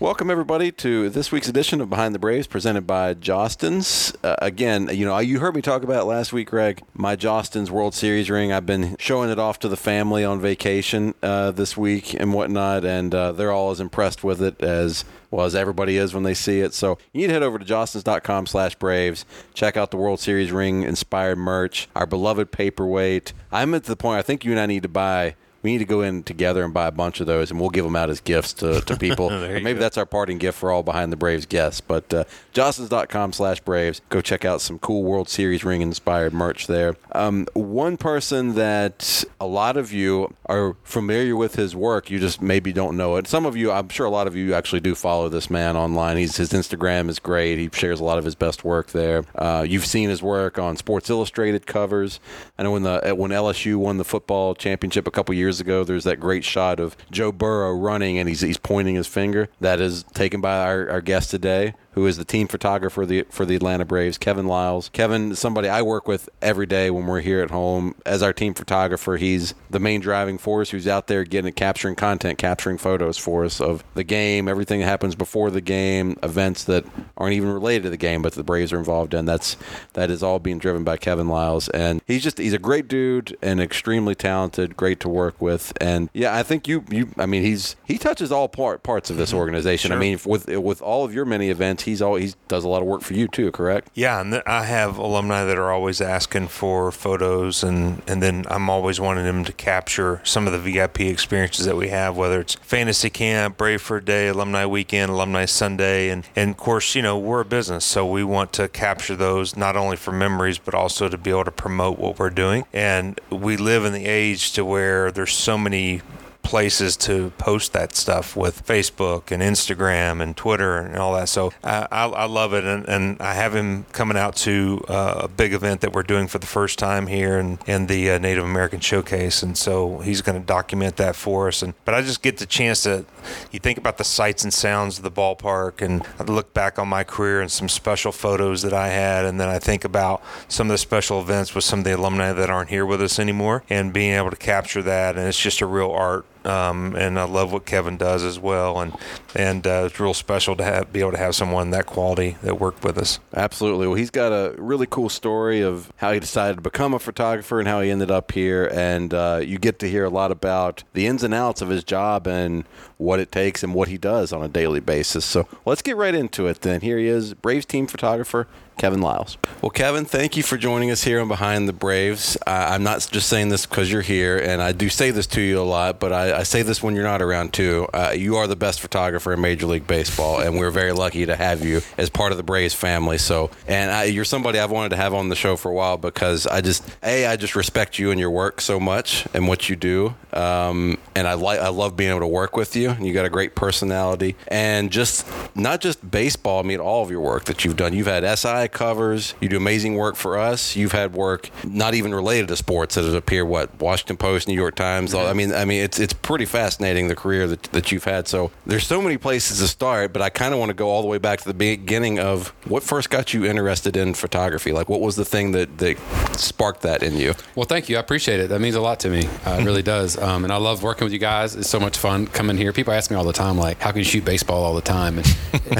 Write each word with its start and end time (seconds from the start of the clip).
Welcome, 0.00 0.30
everybody, 0.30 0.72
to 0.72 1.10
this 1.10 1.30
week's 1.30 1.48
edition 1.48 1.82
of 1.82 1.90
Behind 1.90 2.14
the 2.14 2.18
Braves, 2.18 2.46
presented 2.46 2.86
by 2.86 3.12
Jostens. 3.12 4.16
Uh, 4.24 4.34
again, 4.38 4.88
you 4.90 5.04
know, 5.04 5.18
you 5.18 5.40
heard 5.40 5.54
me 5.54 5.60
talk 5.60 5.82
about 5.82 6.06
last 6.06 6.32
week, 6.32 6.48
Greg, 6.48 6.82
my 6.94 7.16
Jostens 7.16 7.68
World 7.68 7.94
Series 7.94 8.30
ring. 8.30 8.50
I've 8.50 8.64
been 8.64 8.96
showing 8.98 9.28
it 9.28 9.38
off 9.38 9.58
to 9.58 9.68
the 9.68 9.76
family 9.76 10.24
on 10.24 10.40
vacation 10.40 11.12
uh, 11.22 11.50
this 11.50 11.76
week 11.76 12.14
and 12.14 12.32
whatnot, 12.32 12.82
and 12.82 13.14
uh, 13.14 13.32
they're 13.32 13.52
all 13.52 13.72
as 13.72 13.78
impressed 13.78 14.24
with 14.24 14.40
it 14.40 14.62
as 14.62 15.04
well 15.30 15.44
as 15.44 15.54
everybody 15.54 15.98
is 15.98 16.14
when 16.14 16.22
they 16.22 16.32
see 16.32 16.60
it. 16.60 16.72
So 16.72 16.96
you 17.12 17.20
need 17.20 17.26
to 17.26 17.34
head 17.34 17.42
over 17.42 17.58
to 17.58 17.64
jostens.com 17.66 18.46
slash 18.46 18.76
Braves. 18.76 19.26
Check 19.52 19.76
out 19.76 19.90
the 19.90 19.98
World 19.98 20.18
Series 20.18 20.50
ring 20.50 20.82
inspired 20.82 21.36
merch, 21.36 21.90
our 21.94 22.06
beloved 22.06 22.52
paperweight. 22.52 23.34
I'm 23.52 23.74
at 23.74 23.84
the 23.84 23.96
point 23.96 24.18
I 24.18 24.22
think 24.22 24.46
you 24.46 24.52
and 24.52 24.60
I 24.60 24.64
need 24.64 24.82
to 24.82 24.88
buy 24.88 25.34
we 25.62 25.72
need 25.72 25.78
to 25.78 25.84
go 25.84 26.00
in 26.00 26.22
together 26.22 26.64
and 26.64 26.72
buy 26.72 26.86
a 26.86 26.92
bunch 26.92 27.20
of 27.20 27.26
those, 27.26 27.50
and 27.50 27.60
we'll 27.60 27.70
give 27.70 27.84
them 27.84 27.96
out 27.96 28.10
as 28.10 28.20
gifts 28.20 28.52
to, 28.54 28.80
to 28.82 28.96
people. 28.98 29.30
maybe 29.30 29.74
go. 29.74 29.80
that's 29.80 29.98
our 29.98 30.06
parting 30.06 30.38
gift 30.38 30.58
for 30.58 30.70
all 30.70 30.82
behind 30.82 31.12
the 31.12 31.16
Braves 31.16 31.46
guests. 31.46 31.80
But 31.80 32.12
uh, 32.14 32.24
jostens.com 32.52 33.32
slash 33.32 33.60
Braves. 33.60 34.00
Go 34.08 34.20
check 34.20 34.44
out 34.44 34.60
some 34.60 34.78
cool 34.78 35.02
World 35.02 35.28
Series 35.28 35.64
ring 35.64 35.82
inspired 35.82 36.32
merch 36.32 36.66
there. 36.66 36.96
Um, 37.12 37.46
one 37.54 37.96
person 37.96 38.54
that 38.54 39.24
a 39.40 39.46
lot 39.46 39.76
of 39.76 39.92
you 39.92 40.34
are 40.46 40.76
familiar 40.82 41.36
with 41.36 41.56
his 41.56 41.76
work, 41.76 42.10
you 42.10 42.18
just 42.18 42.40
maybe 42.40 42.72
don't 42.72 42.96
know 42.96 43.16
it. 43.16 43.26
Some 43.26 43.46
of 43.46 43.56
you, 43.56 43.70
I'm 43.70 43.88
sure 43.88 44.06
a 44.06 44.10
lot 44.10 44.26
of 44.26 44.36
you 44.36 44.54
actually 44.54 44.80
do 44.80 44.94
follow 44.94 45.28
this 45.28 45.50
man 45.50 45.76
online. 45.76 46.16
He's, 46.16 46.36
his 46.36 46.50
Instagram 46.50 47.08
is 47.08 47.18
great. 47.18 47.58
He 47.58 47.68
shares 47.72 48.00
a 48.00 48.04
lot 48.04 48.18
of 48.18 48.24
his 48.24 48.34
best 48.34 48.64
work 48.64 48.88
there. 48.88 49.24
Uh, 49.34 49.64
you've 49.68 49.86
seen 49.86 50.08
his 50.08 50.22
work 50.22 50.58
on 50.58 50.76
Sports 50.76 51.10
Illustrated 51.10 51.66
covers. 51.66 52.20
I 52.58 52.62
know 52.62 52.72
when 52.72 52.82
the 52.82 53.14
when 53.16 53.30
LSU 53.30 53.76
won 53.76 53.96
the 53.96 54.04
football 54.04 54.54
championship 54.54 55.06
a 55.06 55.10
couple 55.10 55.34
years 55.34 55.49
years 55.50 55.60
ago, 55.60 55.82
there's 55.82 56.04
that 56.04 56.20
great 56.20 56.44
shot 56.44 56.78
of 56.78 56.96
Joe 57.10 57.32
Burrow 57.32 57.72
running 57.72 58.18
and 58.18 58.28
he's, 58.28 58.40
he's 58.40 58.56
pointing 58.56 58.94
his 58.94 59.08
finger. 59.08 59.48
That 59.60 59.80
is 59.80 60.04
taken 60.14 60.40
by 60.40 60.58
our, 60.64 60.88
our 60.88 61.00
guest 61.00 61.32
today 61.32 61.74
who 61.92 62.06
is 62.06 62.16
the 62.16 62.24
team 62.24 62.46
photographer 62.46 63.00
for 63.00 63.06
the, 63.06 63.24
for 63.30 63.46
the 63.46 63.56
Atlanta 63.56 63.84
Braves, 63.84 64.18
Kevin 64.18 64.46
Liles. 64.46 64.90
Kevin, 64.90 65.34
somebody 65.34 65.68
I 65.68 65.82
work 65.82 66.06
with 66.06 66.28
every 66.42 66.66
day 66.66 66.90
when 66.90 67.06
we're 67.06 67.20
here 67.20 67.40
at 67.40 67.50
home 67.50 67.94
as 68.04 68.22
our 68.22 68.32
team 68.32 68.52
photographer. 68.52 69.16
He's 69.16 69.54
the 69.70 69.80
main 69.80 70.00
driving 70.00 70.36
force 70.38 70.70
who's 70.70 70.86
out 70.86 71.06
there 71.06 71.24
getting 71.24 71.52
capturing 71.52 71.94
content, 71.94 72.38
capturing 72.38 72.78
photos 72.78 73.16
for 73.16 73.44
us 73.44 73.60
of 73.60 73.82
the 73.94 74.04
game, 74.04 74.48
everything 74.48 74.80
that 74.80 74.86
happens 74.86 75.14
before 75.14 75.50
the 75.50 75.60
game, 75.60 76.18
events 76.22 76.64
that 76.64 76.84
aren't 77.16 77.34
even 77.34 77.50
related 77.50 77.84
to 77.84 77.90
the 77.90 77.96
game, 77.96 78.22
but 78.22 78.34
the 78.34 78.44
Braves 78.44 78.72
are 78.72 78.78
involved 78.78 79.14
in. 79.14 79.24
That's 79.24 79.56
that 79.94 80.10
is 80.10 80.22
all 80.22 80.38
being 80.38 80.58
driven 80.58 80.84
by 80.84 80.96
Kevin 80.96 81.28
Liles 81.28 81.68
and 81.68 82.00
he's 82.06 82.22
just 82.22 82.38
he's 82.38 82.52
a 82.52 82.58
great 82.58 82.88
dude 82.88 83.36
and 83.42 83.60
extremely 83.60 84.14
talented, 84.14 84.76
great 84.76 85.00
to 85.00 85.08
work 85.08 85.40
with. 85.40 85.72
And 85.80 86.10
yeah, 86.12 86.36
I 86.36 86.42
think 86.42 86.68
you 86.68 86.84
you 86.90 87.08
I 87.16 87.26
mean 87.26 87.42
he's 87.42 87.76
he 87.84 87.98
touches 87.98 88.30
all 88.30 88.48
part 88.48 88.82
parts 88.82 89.10
of 89.10 89.16
this 89.16 89.32
organization. 89.32 89.90
Sure. 89.90 89.96
I 89.96 90.00
mean 90.00 90.18
with 90.24 90.48
with 90.48 90.82
all 90.82 91.04
of 91.04 91.14
your 91.14 91.24
many 91.24 91.50
events 91.50 91.79
he's 91.82 92.02
always 92.02 92.34
does 92.48 92.64
a 92.64 92.68
lot 92.68 92.82
of 92.82 92.88
work 92.88 93.02
for 93.02 93.14
you 93.14 93.28
too, 93.28 93.50
correct? 93.52 93.88
Yeah, 93.94 94.20
and 94.20 94.42
I 94.46 94.64
have 94.64 94.98
alumni 94.98 95.44
that 95.44 95.58
are 95.58 95.70
always 95.70 96.00
asking 96.00 96.48
for 96.48 96.90
photos, 96.92 97.62
and 97.62 98.02
and 98.06 98.22
then 98.22 98.44
I'm 98.48 98.68
always 98.70 99.00
wanting 99.00 99.24
them 99.24 99.44
to 99.44 99.52
capture 99.52 100.20
some 100.24 100.46
of 100.46 100.52
the 100.52 100.58
VIP 100.58 101.00
experiences 101.00 101.66
that 101.66 101.76
we 101.76 101.88
have, 101.88 102.16
whether 102.16 102.40
it's 102.40 102.54
fantasy 102.56 103.10
camp, 103.10 103.56
Brave 103.56 103.82
for 103.82 103.98
a 103.98 104.04
Day, 104.04 104.28
alumni 104.28 104.66
weekend, 104.66 105.10
alumni 105.10 105.44
Sunday, 105.44 106.08
and 106.08 106.26
and 106.36 106.50
of 106.50 106.56
course, 106.56 106.94
you 106.94 107.02
know, 107.02 107.18
we're 107.18 107.40
a 107.40 107.44
business, 107.44 107.84
so 107.84 108.06
we 108.06 108.24
want 108.24 108.52
to 108.54 108.68
capture 108.68 109.16
those 109.16 109.56
not 109.56 109.76
only 109.76 109.96
for 109.96 110.12
memories 110.12 110.58
but 110.58 110.74
also 110.74 111.08
to 111.08 111.18
be 111.18 111.30
able 111.30 111.44
to 111.44 111.50
promote 111.50 111.98
what 111.98 112.18
we're 112.18 112.30
doing. 112.30 112.64
And 112.72 113.20
we 113.30 113.56
live 113.56 113.84
in 113.84 113.92
the 113.92 114.06
age 114.06 114.52
to 114.52 114.64
where 114.64 115.10
there's 115.10 115.32
so 115.32 115.58
many 115.58 116.02
places 116.42 116.96
to 116.96 117.30
post 117.38 117.72
that 117.72 117.94
stuff 117.94 118.34
with 118.36 118.66
Facebook 118.66 119.30
and 119.30 119.42
Instagram 119.42 120.20
and 120.20 120.36
Twitter 120.36 120.78
and 120.78 120.96
all 120.96 121.14
that. 121.14 121.28
So 121.28 121.52
I, 121.62 121.86
I, 121.90 122.04
I 122.06 122.24
love 122.24 122.54
it, 122.54 122.64
and, 122.64 122.88
and, 122.88 123.20
I 123.20 123.34
have 123.34 123.54
him 123.54 123.84
coming 123.92 124.16
out 124.16 124.36
to 124.36 124.82
uh, 124.88 125.22
a 125.24 125.28
big 125.28 125.52
event 125.52 125.80
that 125.82 125.92
we're 125.92 126.02
doing 126.02 126.26
for 126.26 126.38
the 126.38 126.46
first 126.46 126.78
time 126.78 127.06
here 127.06 127.38
in, 127.38 127.58
in 127.66 127.86
the 127.86 128.12
uh, 128.12 128.18
Native 128.18 128.44
American 128.44 128.80
Showcase, 128.80 129.42
and 129.42 129.58
so 129.58 129.98
he's 129.98 130.22
going 130.22 130.40
to 130.40 130.46
document 130.46 130.96
that 130.96 131.16
for 131.16 131.48
us. 131.48 131.62
And 131.62 131.74
but 131.84 131.94
I 131.94 132.02
just 132.02 132.22
get 132.22 132.38
the 132.38 132.46
chance 132.46 132.82
to 132.82 133.04
you 133.50 133.58
think 133.58 133.78
about 133.78 133.98
the 133.98 134.04
sights 134.04 134.44
and 134.44 134.52
sounds 134.52 134.98
of 134.98 135.04
the 135.04 135.10
ballpark, 135.10 135.82
and 135.82 136.06
I 136.18 136.24
look 136.24 136.54
back 136.54 136.78
on 136.78 136.88
my 136.88 137.04
career 137.04 137.40
and 137.40 137.50
some 137.50 137.68
special 137.68 138.12
photos 138.12 138.62
that 138.62 138.72
I 138.72 138.88
had, 138.88 139.24
and 139.24 139.40
then 139.40 139.48
I 139.48 139.58
think 139.58 139.84
about 139.84 140.22
some 140.48 140.68
of 140.68 140.74
the 140.74 140.78
special 140.78 141.20
events 141.20 141.54
with 141.54 141.64
some 141.64 141.80
of 141.80 141.84
the 141.84 141.96
alumni 141.96 142.32
that 142.32 142.50
aren't 142.50 142.70
here 142.70 142.86
with 142.86 143.02
us 143.02 143.18
anymore, 143.18 143.62
and 143.68 143.92
being 143.92 144.14
able 144.14 144.30
to 144.30 144.36
capture 144.36 144.82
that, 144.82 145.16
and 145.16 145.26
it's 145.26 145.40
just 145.40 145.60
a 145.60 145.66
real 145.66 145.90
art 145.90 146.24
um, 146.44 146.94
and 146.96 147.18
I 147.18 147.24
love 147.24 147.52
what 147.52 147.66
Kevin 147.66 147.96
does 147.96 148.22
as 148.22 148.38
well. 148.38 148.80
And 148.80 148.92
and 149.34 149.66
uh, 149.66 149.84
it's 149.86 150.00
real 150.00 150.14
special 150.14 150.56
to 150.56 150.64
have 150.64 150.92
be 150.92 151.00
able 151.00 151.12
to 151.12 151.18
have 151.18 151.34
someone 151.34 151.70
that 151.70 151.86
quality 151.86 152.36
that 152.42 152.58
worked 152.58 152.84
with 152.84 152.98
us. 152.98 153.18
Absolutely. 153.34 153.86
Well, 153.86 153.96
he's 153.96 154.10
got 154.10 154.32
a 154.32 154.54
really 154.58 154.86
cool 154.86 155.08
story 155.08 155.60
of 155.60 155.92
how 155.96 156.12
he 156.12 156.20
decided 156.20 156.56
to 156.56 156.62
become 156.62 156.94
a 156.94 156.98
photographer 156.98 157.58
and 157.58 157.68
how 157.68 157.80
he 157.80 157.90
ended 157.90 158.10
up 158.10 158.32
here. 158.32 158.70
And 158.72 159.12
uh, 159.12 159.40
you 159.44 159.58
get 159.58 159.78
to 159.80 159.88
hear 159.88 160.04
a 160.04 160.10
lot 160.10 160.30
about 160.30 160.82
the 160.92 161.06
ins 161.06 161.22
and 161.22 161.34
outs 161.34 161.62
of 161.62 161.68
his 161.68 161.84
job 161.84 162.26
and 162.26 162.64
what 162.96 163.20
it 163.20 163.32
takes 163.32 163.62
and 163.62 163.74
what 163.74 163.88
he 163.88 163.98
does 163.98 164.32
on 164.32 164.42
a 164.42 164.48
daily 164.48 164.80
basis. 164.80 165.24
So 165.24 165.48
let's 165.64 165.82
get 165.82 165.96
right 165.96 166.14
into 166.14 166.46
it. 166.46 166.60
Then 166.60 166.80
here 166.80 166.98
he 166.98 167.06
is, 167.06 167.34
Braves 167.34 167.66
team 167.66 167.86
photographer 167.86 168.46
Kevin 168.80 169.02
Liles. 169.02 169.36
Well, 169.60 169.68
Kevin, 169.68 170.06
thank 170.06 170.38
you 170.38 170.42
for 170.42 170.56
joining 170.56 170.90
us 170.90 171.04
here 171.04 171.20
on 171.20 171.28
Behind 171.28 171.68
the 171.68 171.72
Braves. 171.74 172.38
Uh, 172.46 172.68
I'm 172.70 172.82
not 172.82 173.06
just 173.12 173.28
saying 173.28 173.50
this 173.50 173.66
because 173.66 173.92
you're 173.92 174.00
here, 174.00 174.38
and 174.38 174.62
I 174.62 174.72
do 174.72 174.88
say 174.88 175.10
this 175.10 175.26
to 175.28 175.42
you 175.42 175.60
a 175.60 175.62
lot, 175.62 176.00
but 176.00 176.14
I, 176.14 176.38
I 176.38 176.42
say 176.44 176.62
this 176.62 176.82
when 176.82 176.94
you're 176.94 177.04
not 177.04 177.20
around 177.20 177.52
too. 177.52 177.88
Uh, 177.92 178.14
you 178.16 178.36
are 178.36 178.46
the 178.46 178.56
best 178.56 178.80
photographer 178.80 179.34
in 179.34 179.40
Major 179.42 179.66
League 179.66 179.86
Baseball, 179.86 180.40
and 180.40 180.58
we're 180.58 180.70
very 180.70 180.92
lucky 180.92 181.26
to 181.26 181.36
have 181.36 181.62
you 181.62 181.82
as 181.98 182.08
part 182.08 182.32
of 182.32 182.38
the 182.38 182.42
Braves 182.42 182.72
family. 182.72 183.18
So, 183.18 183.50
and 183.68 183.90
I, 183.90 184.04
you're 184.04 184.24
somebody 184.24 184.58
I've 184.58 184.70
wanted 184.70 184.88
to 184.90 184.96
have 184.96 185.12
on 185.12 185.28
the 185.28 185.36
show 185.36 185.56
for 185.56 185.70
a 185.70 185.74
while 185.74 185.98
because 185.98 186.46
I 186.46 186.62
just, 186.62 186.82
a, 187.02 187.26
I 187.26 187.36
just 187.36 187.54
respect 187.54 187.98
you 187.98 188.10
and 188.10 188.18
your 188.18 188.30
work 188.30 188.62
so 188.62 188.80
much 188.80 189.26
and 189.34 189.46
what 189.46 189.68
you 189.68 189.76
do, 189.76 190.14
um, 190.32 190.96
and 191.14 191.28
I 191.28 191.34
like, 191.34 191.60
I 191.60 191.68
love 191.68 191.98
being 191.98 192.08
able 192.08 192.20
to 192.20 192.26
work 192.26 192.56
with 192.56 192.74
you. 192.74 192.96
You 192.98 193.12
got 193.12 193.26
a 193.26 193.30
great 193.30 193.54
personality, 193.54 194.36
and 194.48 194.90
just 194.90 195.26
not 195.54 195.82
just 195.82 196.10
baseball. 196.10 196.60
I 196.60 196.62
mean, 196.62 196.80
all 196.80 197.04
of 197.04 197.10
your 197.10 197.20
work 197.20 197.44
that 197.44 197.62
you've 197.62 197.76
done. 197.76 197.92
You've 197.92 198.06
had 198.06 198.24
SI 198.38 198.69
covers. 198.72 199.34
You 199.40 199.48
do 199.48 199.56
amazing 199.56 199.96
work 199.96 200.16
for 200.16 200.38
us. 200.38 200.76
You've 200.76 200.92
had 200.92 201.12
work 201.14 201.50
not 201.64 201.94
even 201.94 202.14
related 202.14 202.48
to 202.48 202.56
sports 202.56 202.94
that 202.94 203.04
has 203.04 203.14
appeared. 203.14 203.48
What 203.48 203.80
Washington 203.80 204.16
Post, 204.16 204.48
New 204.48 204.54
York 204.54 204.74
Times. 204.74 205.14
I 205.14 205.32
mean, 205.32 205.52
I 205.52 205.64
mean, 205.64 205.82
it's 205.82 205.98
it's 205.98 206.12
pretty 206.12 206.44
fascinating 206.44 207.08
the 207.08 207.16
career 207.16 207.46
that, 207.46 207.62
that 207.64 207.92
you've 207.92 208.04
had. 208.04 208.28
So 208.28 208.50
there's 208.66 208.86
so 208.86 209.00
many 209.00 209.16
places 209.16 209.58
to 209.60 209.68
start, 209.68 210.12
but 210.12 210.22
I 210.22 210.28
kind 210.30 210.52
of 210.52 210.60
want 210.60 210.70
to 210.70 210.74
go 210.74 210.90
all 210.90 211.02
the 211.02 211.08
way 211.08 211.18
back 211.18 211.40
to 211.40 211.48
the 211.48 211.54
beginning 211.54 212.18
of 212.18 212.48
what 212.66 212.82
first 212.82 213.10
got 213.10 213.34
you 213.34 213.44
interested 213.44 213.96
in 213.96 214.14
photography. 214.14 214.72
Like, 214.72 214.88
what 214.88 215.00
was 215.00 215.16
the 215.16 215.24
thing 215.24 215.52
that 215.52 215.78
that 215.78 215.96
sparked 216.36 216.82
that 216.82 217.02
in 217.02 217.16
you? 217.16 217.34
Well, 217.54 217.66
thank 217.66 217.88
you. 217.88 217.96
I 217.96 218.00
appreciate 218.00 218.40
it. 218.40 218.48
That 218.48 218.60
means 218.60 218.74
a 218.74 218.80
lot 218.80 219.00
to 219.00 219.08
me. 219.08 219.26
Uh, 219.46 219.58
it 219.60 219.64
really 219.64 219.82
does. 219.82 220.16
Um, 220.18 220.44
and 220.44 220.52
I 220.52 220.56
love 220.56 220.82
working 220.82 221.04
with 221.04 221.12
you 221.12 221.18
guys. 221.18 221.56
It's 221.56 221.68
so 221.68 221.80
much 221.80 221.98
fun 221.98 222.26
coming 222.26 222.56
here. 222.56 222.72
People 222.72 222.92
ask 222.92 223.10
me 223.10 223.16
all 223.16 223.24
the 223.24 223.32
time, 223.32 223.56
like, 223.56 223.80
how 223.80 223.90
can 223.90 223.98
you 223.98 224.04
shoot 224.04 224.24
baseball 224.24 224.62
all 224.62 224.74
the 224.74 224.80
time? 224.80 225.18
And 225.18 225.36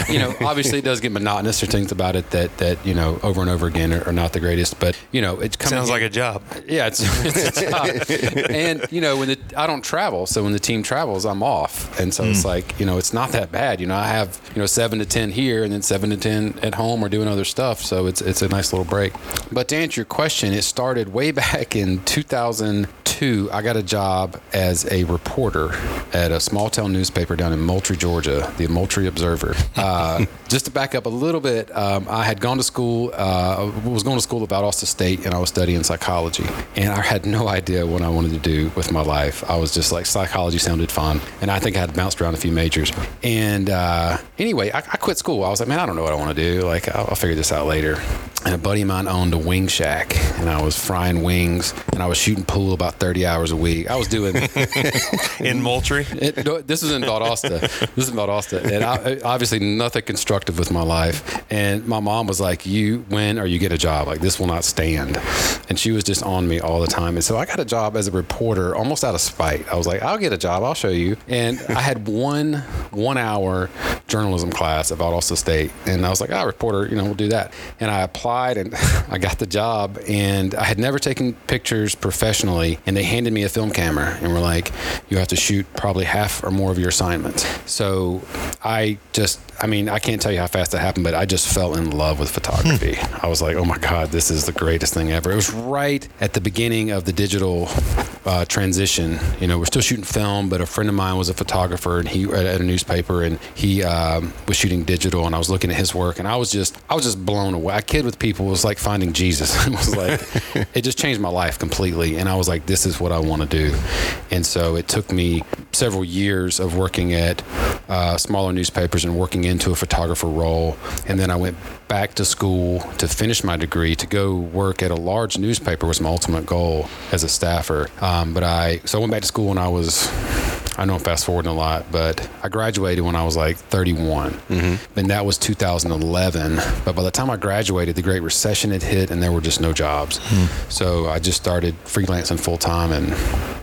you 0.08 0.18
know, 0.18 0.34
obviously 0.40 0.78
it 0.78 0.84
does 0.84 1.00
get 1.00 1.12
monotonous. 1.12 1.60
There's 1.60 1.70
things 1.72 1.92
about 1.92 2.16
it 2.16 2.30
that 2.30 2.56
that 2.58 2.79
you 2.84 2.94
know 2.94 3.18
over 3.22 3.40
and 3.40 3.50
over 3.50 3.66
again 3.66 3.92
are, 3.92 4.06
are 4.08 4.12
not 4.12 4.32
the 4.32 4.40
greatest. 4.40 4.78
But 4.80 4.98
you 5.12 5.20
know, 5.20 5.40
it 5.40 5.60
sounds 5.62 5.90
like 5.90 6.02
a 6.02 6.08
job. 6.08 6.42
Yeah, 6.66 6.86
it's, 6.86 7.00
it's 7.24 7.60
a 7.60 7.70
job. 7.70 8.50
and 8.50 8.86
you 8.90 9.00
know, 9.00 9.16
when 9.16 9.28
the, 9.28 9.38
I 9.56 9.66
don't 9.66 9.82
travel, 9.82 10.26
so 10.26 10.42
when 10.42 10.52
the 10.52 10.58
team 10.58 10.82
travels, 10.82 11.24
I'm 11.26 11.42
off, 11.42 11.98
and 11.98 12.12
so 12.12 12.24
mm. 12.24 12.30
it's 12.30 12.44
like 12.44 12.78
you 12.78 12.86
know, 12.86 12.98
it's 12.98 13.12
not 13.12 13.30
that 13.32 13.52
bad. 13.52 13.80
You 13.80 13.86
know, 13.86 13.96
I 13.96 14.06
have 14.06 14.40
you 14.54 14.60
know 14.60 14.66
seven 14.66 14.98
to 14.98 15.06
ten 15.06 15.30
here, 15.30 15.64
and 15.64 15.72
then 15.72 15.82
seven 15.82 16.10
to 16.10 16.16
ten 16.16 16.58
at 16.62 16.74
home 16.74 17.04
or 17.04 17.08
doing 17.08 17.28
other 17.28 17.44
stuff. 17.44 17.82
So 17.82 18.06
it's 18.06 18.20
it's 18.20 18.42
a 18.42 18.48
nice 18.48 18.72
little 18.72 18.86
break. 18.86 19.12
But 19.52 19.68
to 19.68 19.76
answer 19.76 20.00
your 20.00 20.06
question, 20.06 20.52
it 20.52 20.62
started 20.62 21.12
way 21.12 21.30
back 21.40 21.76
in 21.76 22.00
2002. 23.20 23.52
I 23.52 23.60
got 23.60 23.76
a 23.76 23.82
job 23.82 24.40
as 24.54 24.90
a 24.90 25.04
reporter 25.04 25.72
at 26.14 26.32
a 26.32 26.40
small 26.40 26.70
town 26.70 26.92
newspaper 26.92 27.36
down 27.36 27.52
in 27.52 27.60
Moultrie, 27.60 27.96
Georgia, 27.96 28.52
the 28.56 28.66
Moultrie 28.66 29.06
Observer. 29.06 29.54
Uh, 29.76 30.24
just 30.48 30.64
to 30.64 30.70
back 30.70 30.94
up 30.94 31.04
a 31.04 31.10
little 31.10 31.40
bit, 31.40 31.74
um, 31.76 32.06
I 32.08 32.24
had 32.24 32.40
gone 32.40 32.56
to 32.56 32.62
school, 32.62 33.12
uh, 33.14 33.70
was 33.84 34.02
going 34.02 34.16
to 34.16 34.22
school 34.22 34.42
at 34.42 34.48
Valdosta 34.48 34.86
State, 34.86 35.26
and 35.26 35.34
I 35.34 35.38
was 35.38 35.50
studying 35.50 35.82
psychology. 35.82 36.46
And 36.76 36.92
I 36.92 37.02
had 37.02 37.26
no 37.26 37.48
idea 37.48 37.86
what 37.86 38.00
I 38.00 38.08
wanted 38.08 38.32
to 38.32 38.38
do 38.38 38.70
with 38.74 38.90
my 38.90 39.02
life. 39.02 39.48
I 39.50 39.56
was 39.56 39.74
just 39.74 39.92
like, 39.92 40.06
psychology 40.06 40.58
sounded 40.58 40.90
fun. 40.90 41.20
And 41.42 41.50
I 41.50 41.58
think 41.58 41.76
I 41.76 41.80
had 41.80 41.94
bounced 41.94 42.22
around 42.22 42.34
a 42.34 42.38
few 42.38 42.52
majors. 42.52 42.90
And 43.22 43.68
uh, 43.68 44.16
anyway, 44.38 44.70
I, 44.70 44.78
I, 44.78 44.96
quit 44.96 45.18
school. 45.18 45.44
I 45.44 45.50
was 45.50 45.60
like, 45.60 45.68
man, 45.68 45.78
I 45.78 45.86
don't 45.86 45.96
know 45.96 46.02
what 46.02 46.12
I 46.12 46.16
want 46.16 46.34
to 46.34 46.42
do. 46.42 46.62
Like, 46.62 46.88
I'll, 46.88 47.08
I'll 47.10 47.16
figure 47.16 47.36
this 47.36 47.52
out 47.52 47.66
later. 47.66 48.00
And 48.44 48.54
a 48.54 48.58
buddy 48.58 48.80
of 48.80 48.88
mine 48.88 49.06
owned 49.06 49.34
a 49.34 49.38
wing 49.38 49.68
shack, 49.68 50.16
and 50.38 50.48
I 50.48 50.62
was 50.62 50.74
frying 50.74 51.22
wings, 51.22 51.74
and 51.92 52.02
I 52.02 52.06
was 52.06 52.16
shooting 52.16 52.44
pool 52.44 52.72
about 52.72 52.94
30 52.94 53.09
hours 53.18 53.50
a 53.50 53.56
week. 53.56 53.90
I 53.90 53.96
was 53.96 54.08
doing. 54.08 54.36
in 55.40 55.62
Moultrie? 55.62 56.06
It, 56.10 56.44
no, 56.44 56.60
this 56.60 56.82
was 56.82 56.92
in 56.92 57.02
Valdosta. 57.02 57.60
This 57.94 58.04
is 58.04 58.08
in 58.10 58.16
Valdosta. 58.16 58.62
And 58.64 58.84
I, 58.84 59.18
obviously, 59.24 59.58
nothing 59.58 60.02
constructive 60.02 60.58
with 60.58 60.70
my 60.70 60.82
life. 60.82 61.44
And 61.50 61.86
my 61.86 62.00
mom 62.00 62.26
was 62.26 62.40
like, 62.40 62.66
You 62.66 63.04
win 63.10 63.38
or 63.38 63.46
you 63.46 63.58
get 63.58 63.72
a 63.72 63.78
job. 63.78 64.06
Like, 64.06 64.20
this 64.20 64.38
will 64.38 64.46
not 64.46 64.64
stand. 64.64 65.18
And 65.68 65.78
she 65.78 65.92
was 65.92 66.04
just 66.04 66.22
on 66.22 66.48
me 66.48 66.60
all 66.60 66.80
the 66.80 66.86
time. 66.86 67.16
And 67.16 67.24
so 67.24 67.36
I 67.36 67.46
got 67.46 67.60
a 67.60 67.64
job 67.64 67.96
as 67.96 68.08
a 68.08 68.12
reporter 68.12 68.74
almost 68.74 69.04
out 69.04 69.14
of 69.14 69.20
spite. 69.20 69.68
I 69.72 69.76
was 69.76 69.86
like, 69.86 70.02
I'll 70.02 70.18
get 70.18 70.32
a 70.32 70.38
job. 70.38 70.62
I'll 70.62 70.74
show 70.74 70.88
you. 70.88 71.16
And 71.28 71.60
I 71.68 71.80
had 71.80 72.08
one 72.08 72.54
one 72.90 73.18
hour 73.18 73.70
journalism 74.08 74.50
class 74.50 74.90
at 74.90 74.98
Valdosta 74.98 75.36
State, 75.36 75.70
and 75.86 76.04
I 76.04 76.10
was 76.10 76.20
like, 76.20 76.30
"Ah, 76.30 76.42
reporter, 76.42 76.86
you 76.86 76.96
know, 76.96 77.04
we'll 77.04 77.14
do 77.14 77.28
that." 77.28 77.52
And 77.78 77.90
I 77.90 78.00
applied, 78.00 78.56
and 78.56 78.74
I 79.08 79.18
got 79.18 79.38
the 79.38 79.46
job. 79.46 79.98
And 80.08 80.54
I 80.54 80.64
had 80.64 80.78
never 80.78 80.98
taken 80.98 81.34
pictures 81.46 81.94
professionally, 81.94 82.78
and 82.86 82.96
they 83.00 83.06
handed 83.06 83.32
me 83.32 83.44
a 83.44 83.48
film 83.48 83.70
camera 83.70 84.18
and 84.20 84.30
were 84.30 84.40
like, 84.40 84.70
"You 85.08 85.16
have 85.16 85.28
to 85.28 85.36
shoot 85.36 85.64
probably 85.74 86.04
half 86.04 86.44
or 86.44 86.50
more 86.50 86.70
of 86.70 86.78
your 86.78 86.90
assignments." 86.90 87.46
So 87.64 88.20
I 88.62 88.98
just 89.14 89.40
I 89.62 89.66
mean, 89.66 89.90
I 89.90 89.98
can't 89.98 90.22
tell 90.22 90.32
you 90.32 90.38
how 90.38 90.46
fast 90.46 90.72
that 90.72 90.78
happened, 90.78 91.04
but 91.04 91.14
I 91.14 91.26
just 91.26 91.46
fell 91.46 91.76
in 91.76 91.90
love 91.90 92.18
with 92.18 92.30
photography. 92.30 92.96
I 93.22 93.26
was 93.26 93.42
like, 93.42 93.56
oh 93.56 93.64
my 93.64 93.76
God, 93.76 94.08
this 94.08 94.30
is 94.30 94.46
the 94.46 94.52
greatest 94.52 94.94
thing 94.94 95.12
ever. 95.12 95.30
It 95.30 95.36
was 95.36 95.52
right 95.52 96.08
at 96.18 96.32
the 96.32 96.40
beginning 96.40 96.90
of 96.90 97.04
the 97.04 97.12
digital 97.12 97.68
uh, 98.24 98.46
transition. 98.46 99.18
You 99.38 99.48
know, 99.48 99.58
we're 99.58 99.66
still 99.66 99.82
shooting 99.82 100.04
film, 100.04 100.48
but 100.48 100.62
a 100.62 100.66
friend 100.66 100.88
of 100.88 100.94
mine 100.94 101.18
was 101.18 101.28
a 101.28 101.34
photographer 101.34 101.98
and 101.98 102.08
he 102.08 102.24
at, 102.24 102.46
at 102.46 102.60
a 102.62 102.64
newspaper 102.64 103.22
and 103.22 103.38
he 103.54 103.82
um, 103.82 104.32
was 104.48 104.56
shooting 104.56 104.82
digital 104.84 105.26
and 105.26 105.34
I 105.34 105.38
was 105.38 105.50
looking 105.50 105.70
at 105.70 105.76
his 105.76 105.94
work 105.94 106.18
and 106.18 106.26
I 106.26 106.36
was 106.36 106.50
just, 106.50 106.78
I 106.88 106.94
was 106.94 107.04
just 107.04 107.24
blown 107.26 107.52
away. 107.52 107.76
A 107.76 107.82
kid 107.82 108.06
with 108.06 108.18
people 108.18 108.46
was 108.46 108.64
like 108.64 108.78
finding 108.78 109.12
Jesus. 109.12 109.66
it 109.66 109.72
was 109.72 109.94
like, 109.94 110.22
it 110.74 110.82
just 110.82 110.96
changed 110.96 111.20
my 111.20 111.28
life 111.28 111.58
completely. 111.58 112.16
And 112.16 112.30
I 112.30 112.34
was 112.34 112.48
like, 112.48 112.64
this 112.64 112.86
is 112.86 112.89
what 112.98 113.12
I 113.12 113.18
want 113.18 113.42
to 113.42 113.48
do. 113.48 113.76
And 114.30 114.46
so 114.46 114.74
it 114.76 114.88
took 114.88 115.12
me 115.12 115.42
several 115.72 116.04
years 116.04 116.58
of 116.58 116.76
working 116.76 117.12
at 117.12 117.42
uh, 117.88 118.16
smaller 118.16 118.52
newspapers 118.52 119.04
and 119.04 119.16
working 119.16 119.44
into 119.44 119.70
a 119.70 119.76
photographer 119.76 120.26
role. 120.26 120.76
And 121.06 121.18
then 121.18 121.30
I 121.30 121.36
went 121.36 121.56
back 121.88 122.14
to 122.14 122.24
school 122.24 122.80
to 122.98 123.06
finish 123.06 123.44
my 123.44 123.56
degree 123.56 123.94
to 123.96 124.06
go 124.06 124.34
work 124.36 124.82
at 124.82 124.90
a 124.90 124.94
large 124.94 125.38
newspaper 125.38 125.86
was 125.86 126.00
my 126.00 126.08
ultimate 126.08 126.46
goal 126.46 126.88
as 127.12 127.24
a 127.24 127.28
staffer. 127.28 127.88
Um, 128.00 128.32
but 128.32 128.44
I, 128.44 128.78
so 128.84 128.98
I 128.98 129.00
went 129.00 129.12
back 129.12 129.22
to 129.22 129.28
school 129.28 129.48
when 129.48 129.58
I 129.58 129.68
was 129.68 130.08
I 130.76 130.84
know 130.84 130.94
I'm 130.94 131.00
fast 131.00 131.24
forwarding 131.24 131.50
a 131.50 131.54
lot, 131.54 131.86
but 131.90 132.28
I 132.42 132.48
graduated 132.48 133.04
when 133.04 133.16
I 133.16 133.24
was 133.24 133.36
like 133.36 133.56
31, 133.56 134.32
mm-hmm. 134.32 134.98
and 134.98 135.10
that 135.10 135.26
was 135.26 135.38
2011. 135.38 136.56
But 136.84 136.94
by 136.94 137.02
the 137.02 137.10
time 137.10 137.30
I 137.30 137.36
graduated, 137.36 137.96
the 137.96 138.02
Great 138.02 138.22
Recession 138.22 138.70
had 138.70 138.82
hit, 138.82 139.10
and 139.10 139.22
there 139.22 139.32
were 139.32 139.40
just 139.40 139.60
no 139.60 139.72
jobs. 139.72 140.18
Mm. 140.18 140.70
So 140.72 141.08
I 141.08 141.18
just 141.18 141.38
started 141.38 141.74
freelancing 141.84 142.38
full 142.40 142.58
time, 142.58 142.92
and 142.92 143.08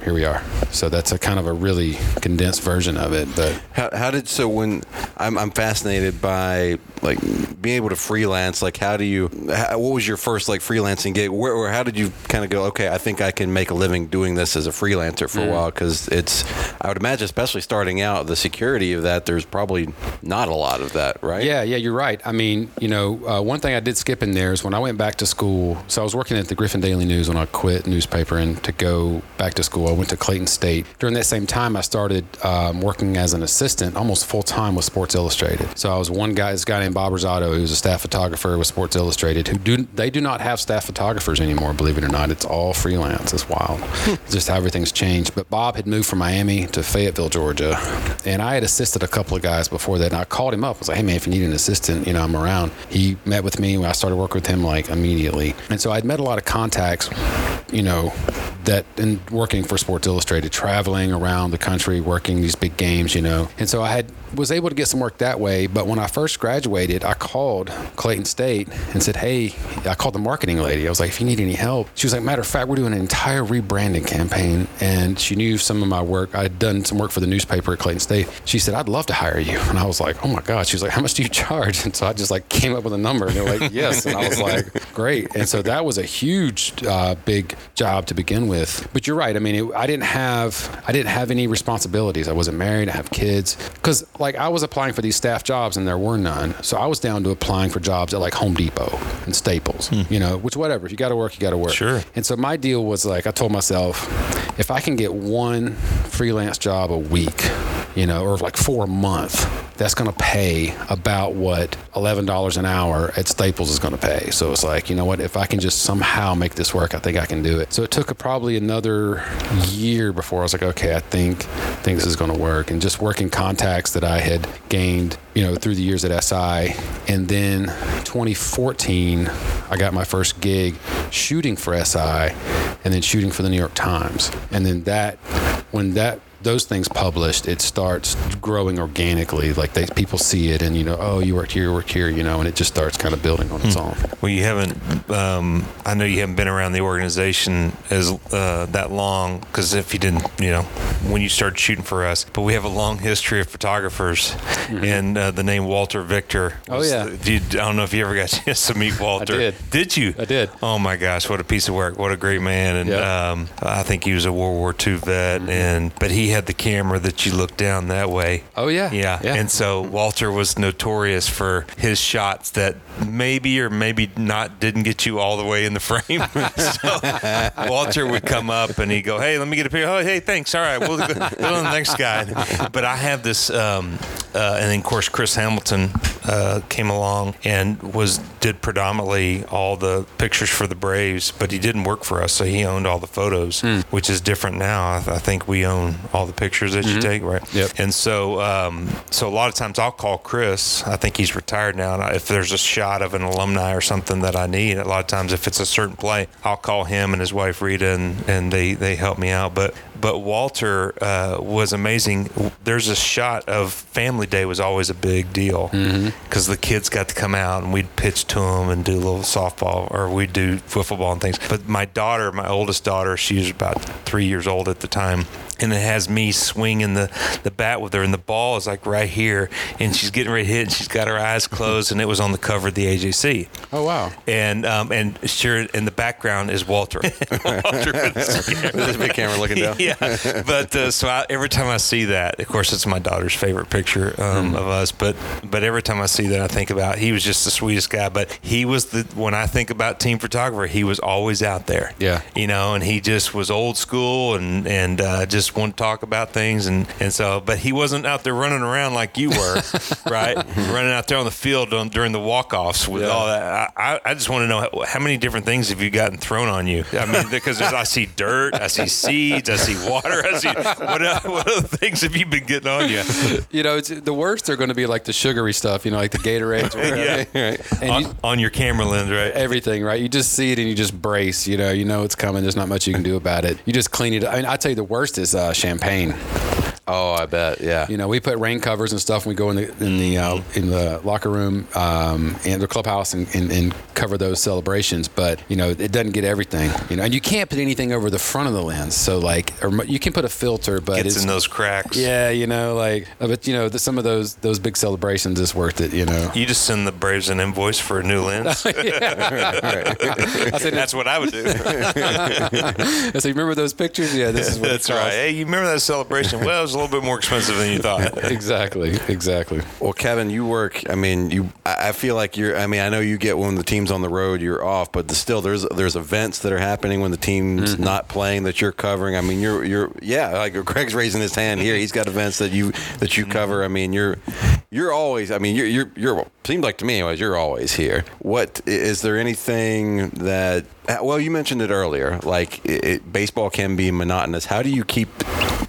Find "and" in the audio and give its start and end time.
28.38-28.62, 48.26-48.42, 50.08-50.16, 53.76-53.86, 55.70-55.80, 63.58-63.70, 68.94-69.02, 74.82-75.20, 79.60-79.78, 81.86-81.96, 83.28-83.36, 84.06-84.16, 85.36-85.48, 95.78-95.88, 99.26-99.36, 102.16-102.26, 122.72-122.82, 127.08-127.28, 132.84-132.94, 134.52-134.66, 140.62-140.78, 142.40-142.48, 154.86-155.18, 162.78-162.90, 165.50-165.96, 169.34-169.50, 178.78-178.92, 184.60-184.72, 187.44-187.82, 197.78-197.94, 201.94-202.16, 207.14-207.20, 207.90-208.28, 208.28-208.52, 217.64-217.72, 218.70-218.84, 221.12-221.22, 225.64-225.74, 228.04-228.14, 229.80-229.96, 230.64-230.72, 231.92-232.02, 234.28-234.66, 234.92-235.18, 252.74-252.84, 254.36-254.68, 254.68-255.02, 256.68-256.88, 257.00-257.14, 277.82-277.92, 280.60-280.68, 288.92-289.02, 292.46-292.62, 293.14-293.28, 293.36-293.52, 293.52-293.76, 297.04-297.14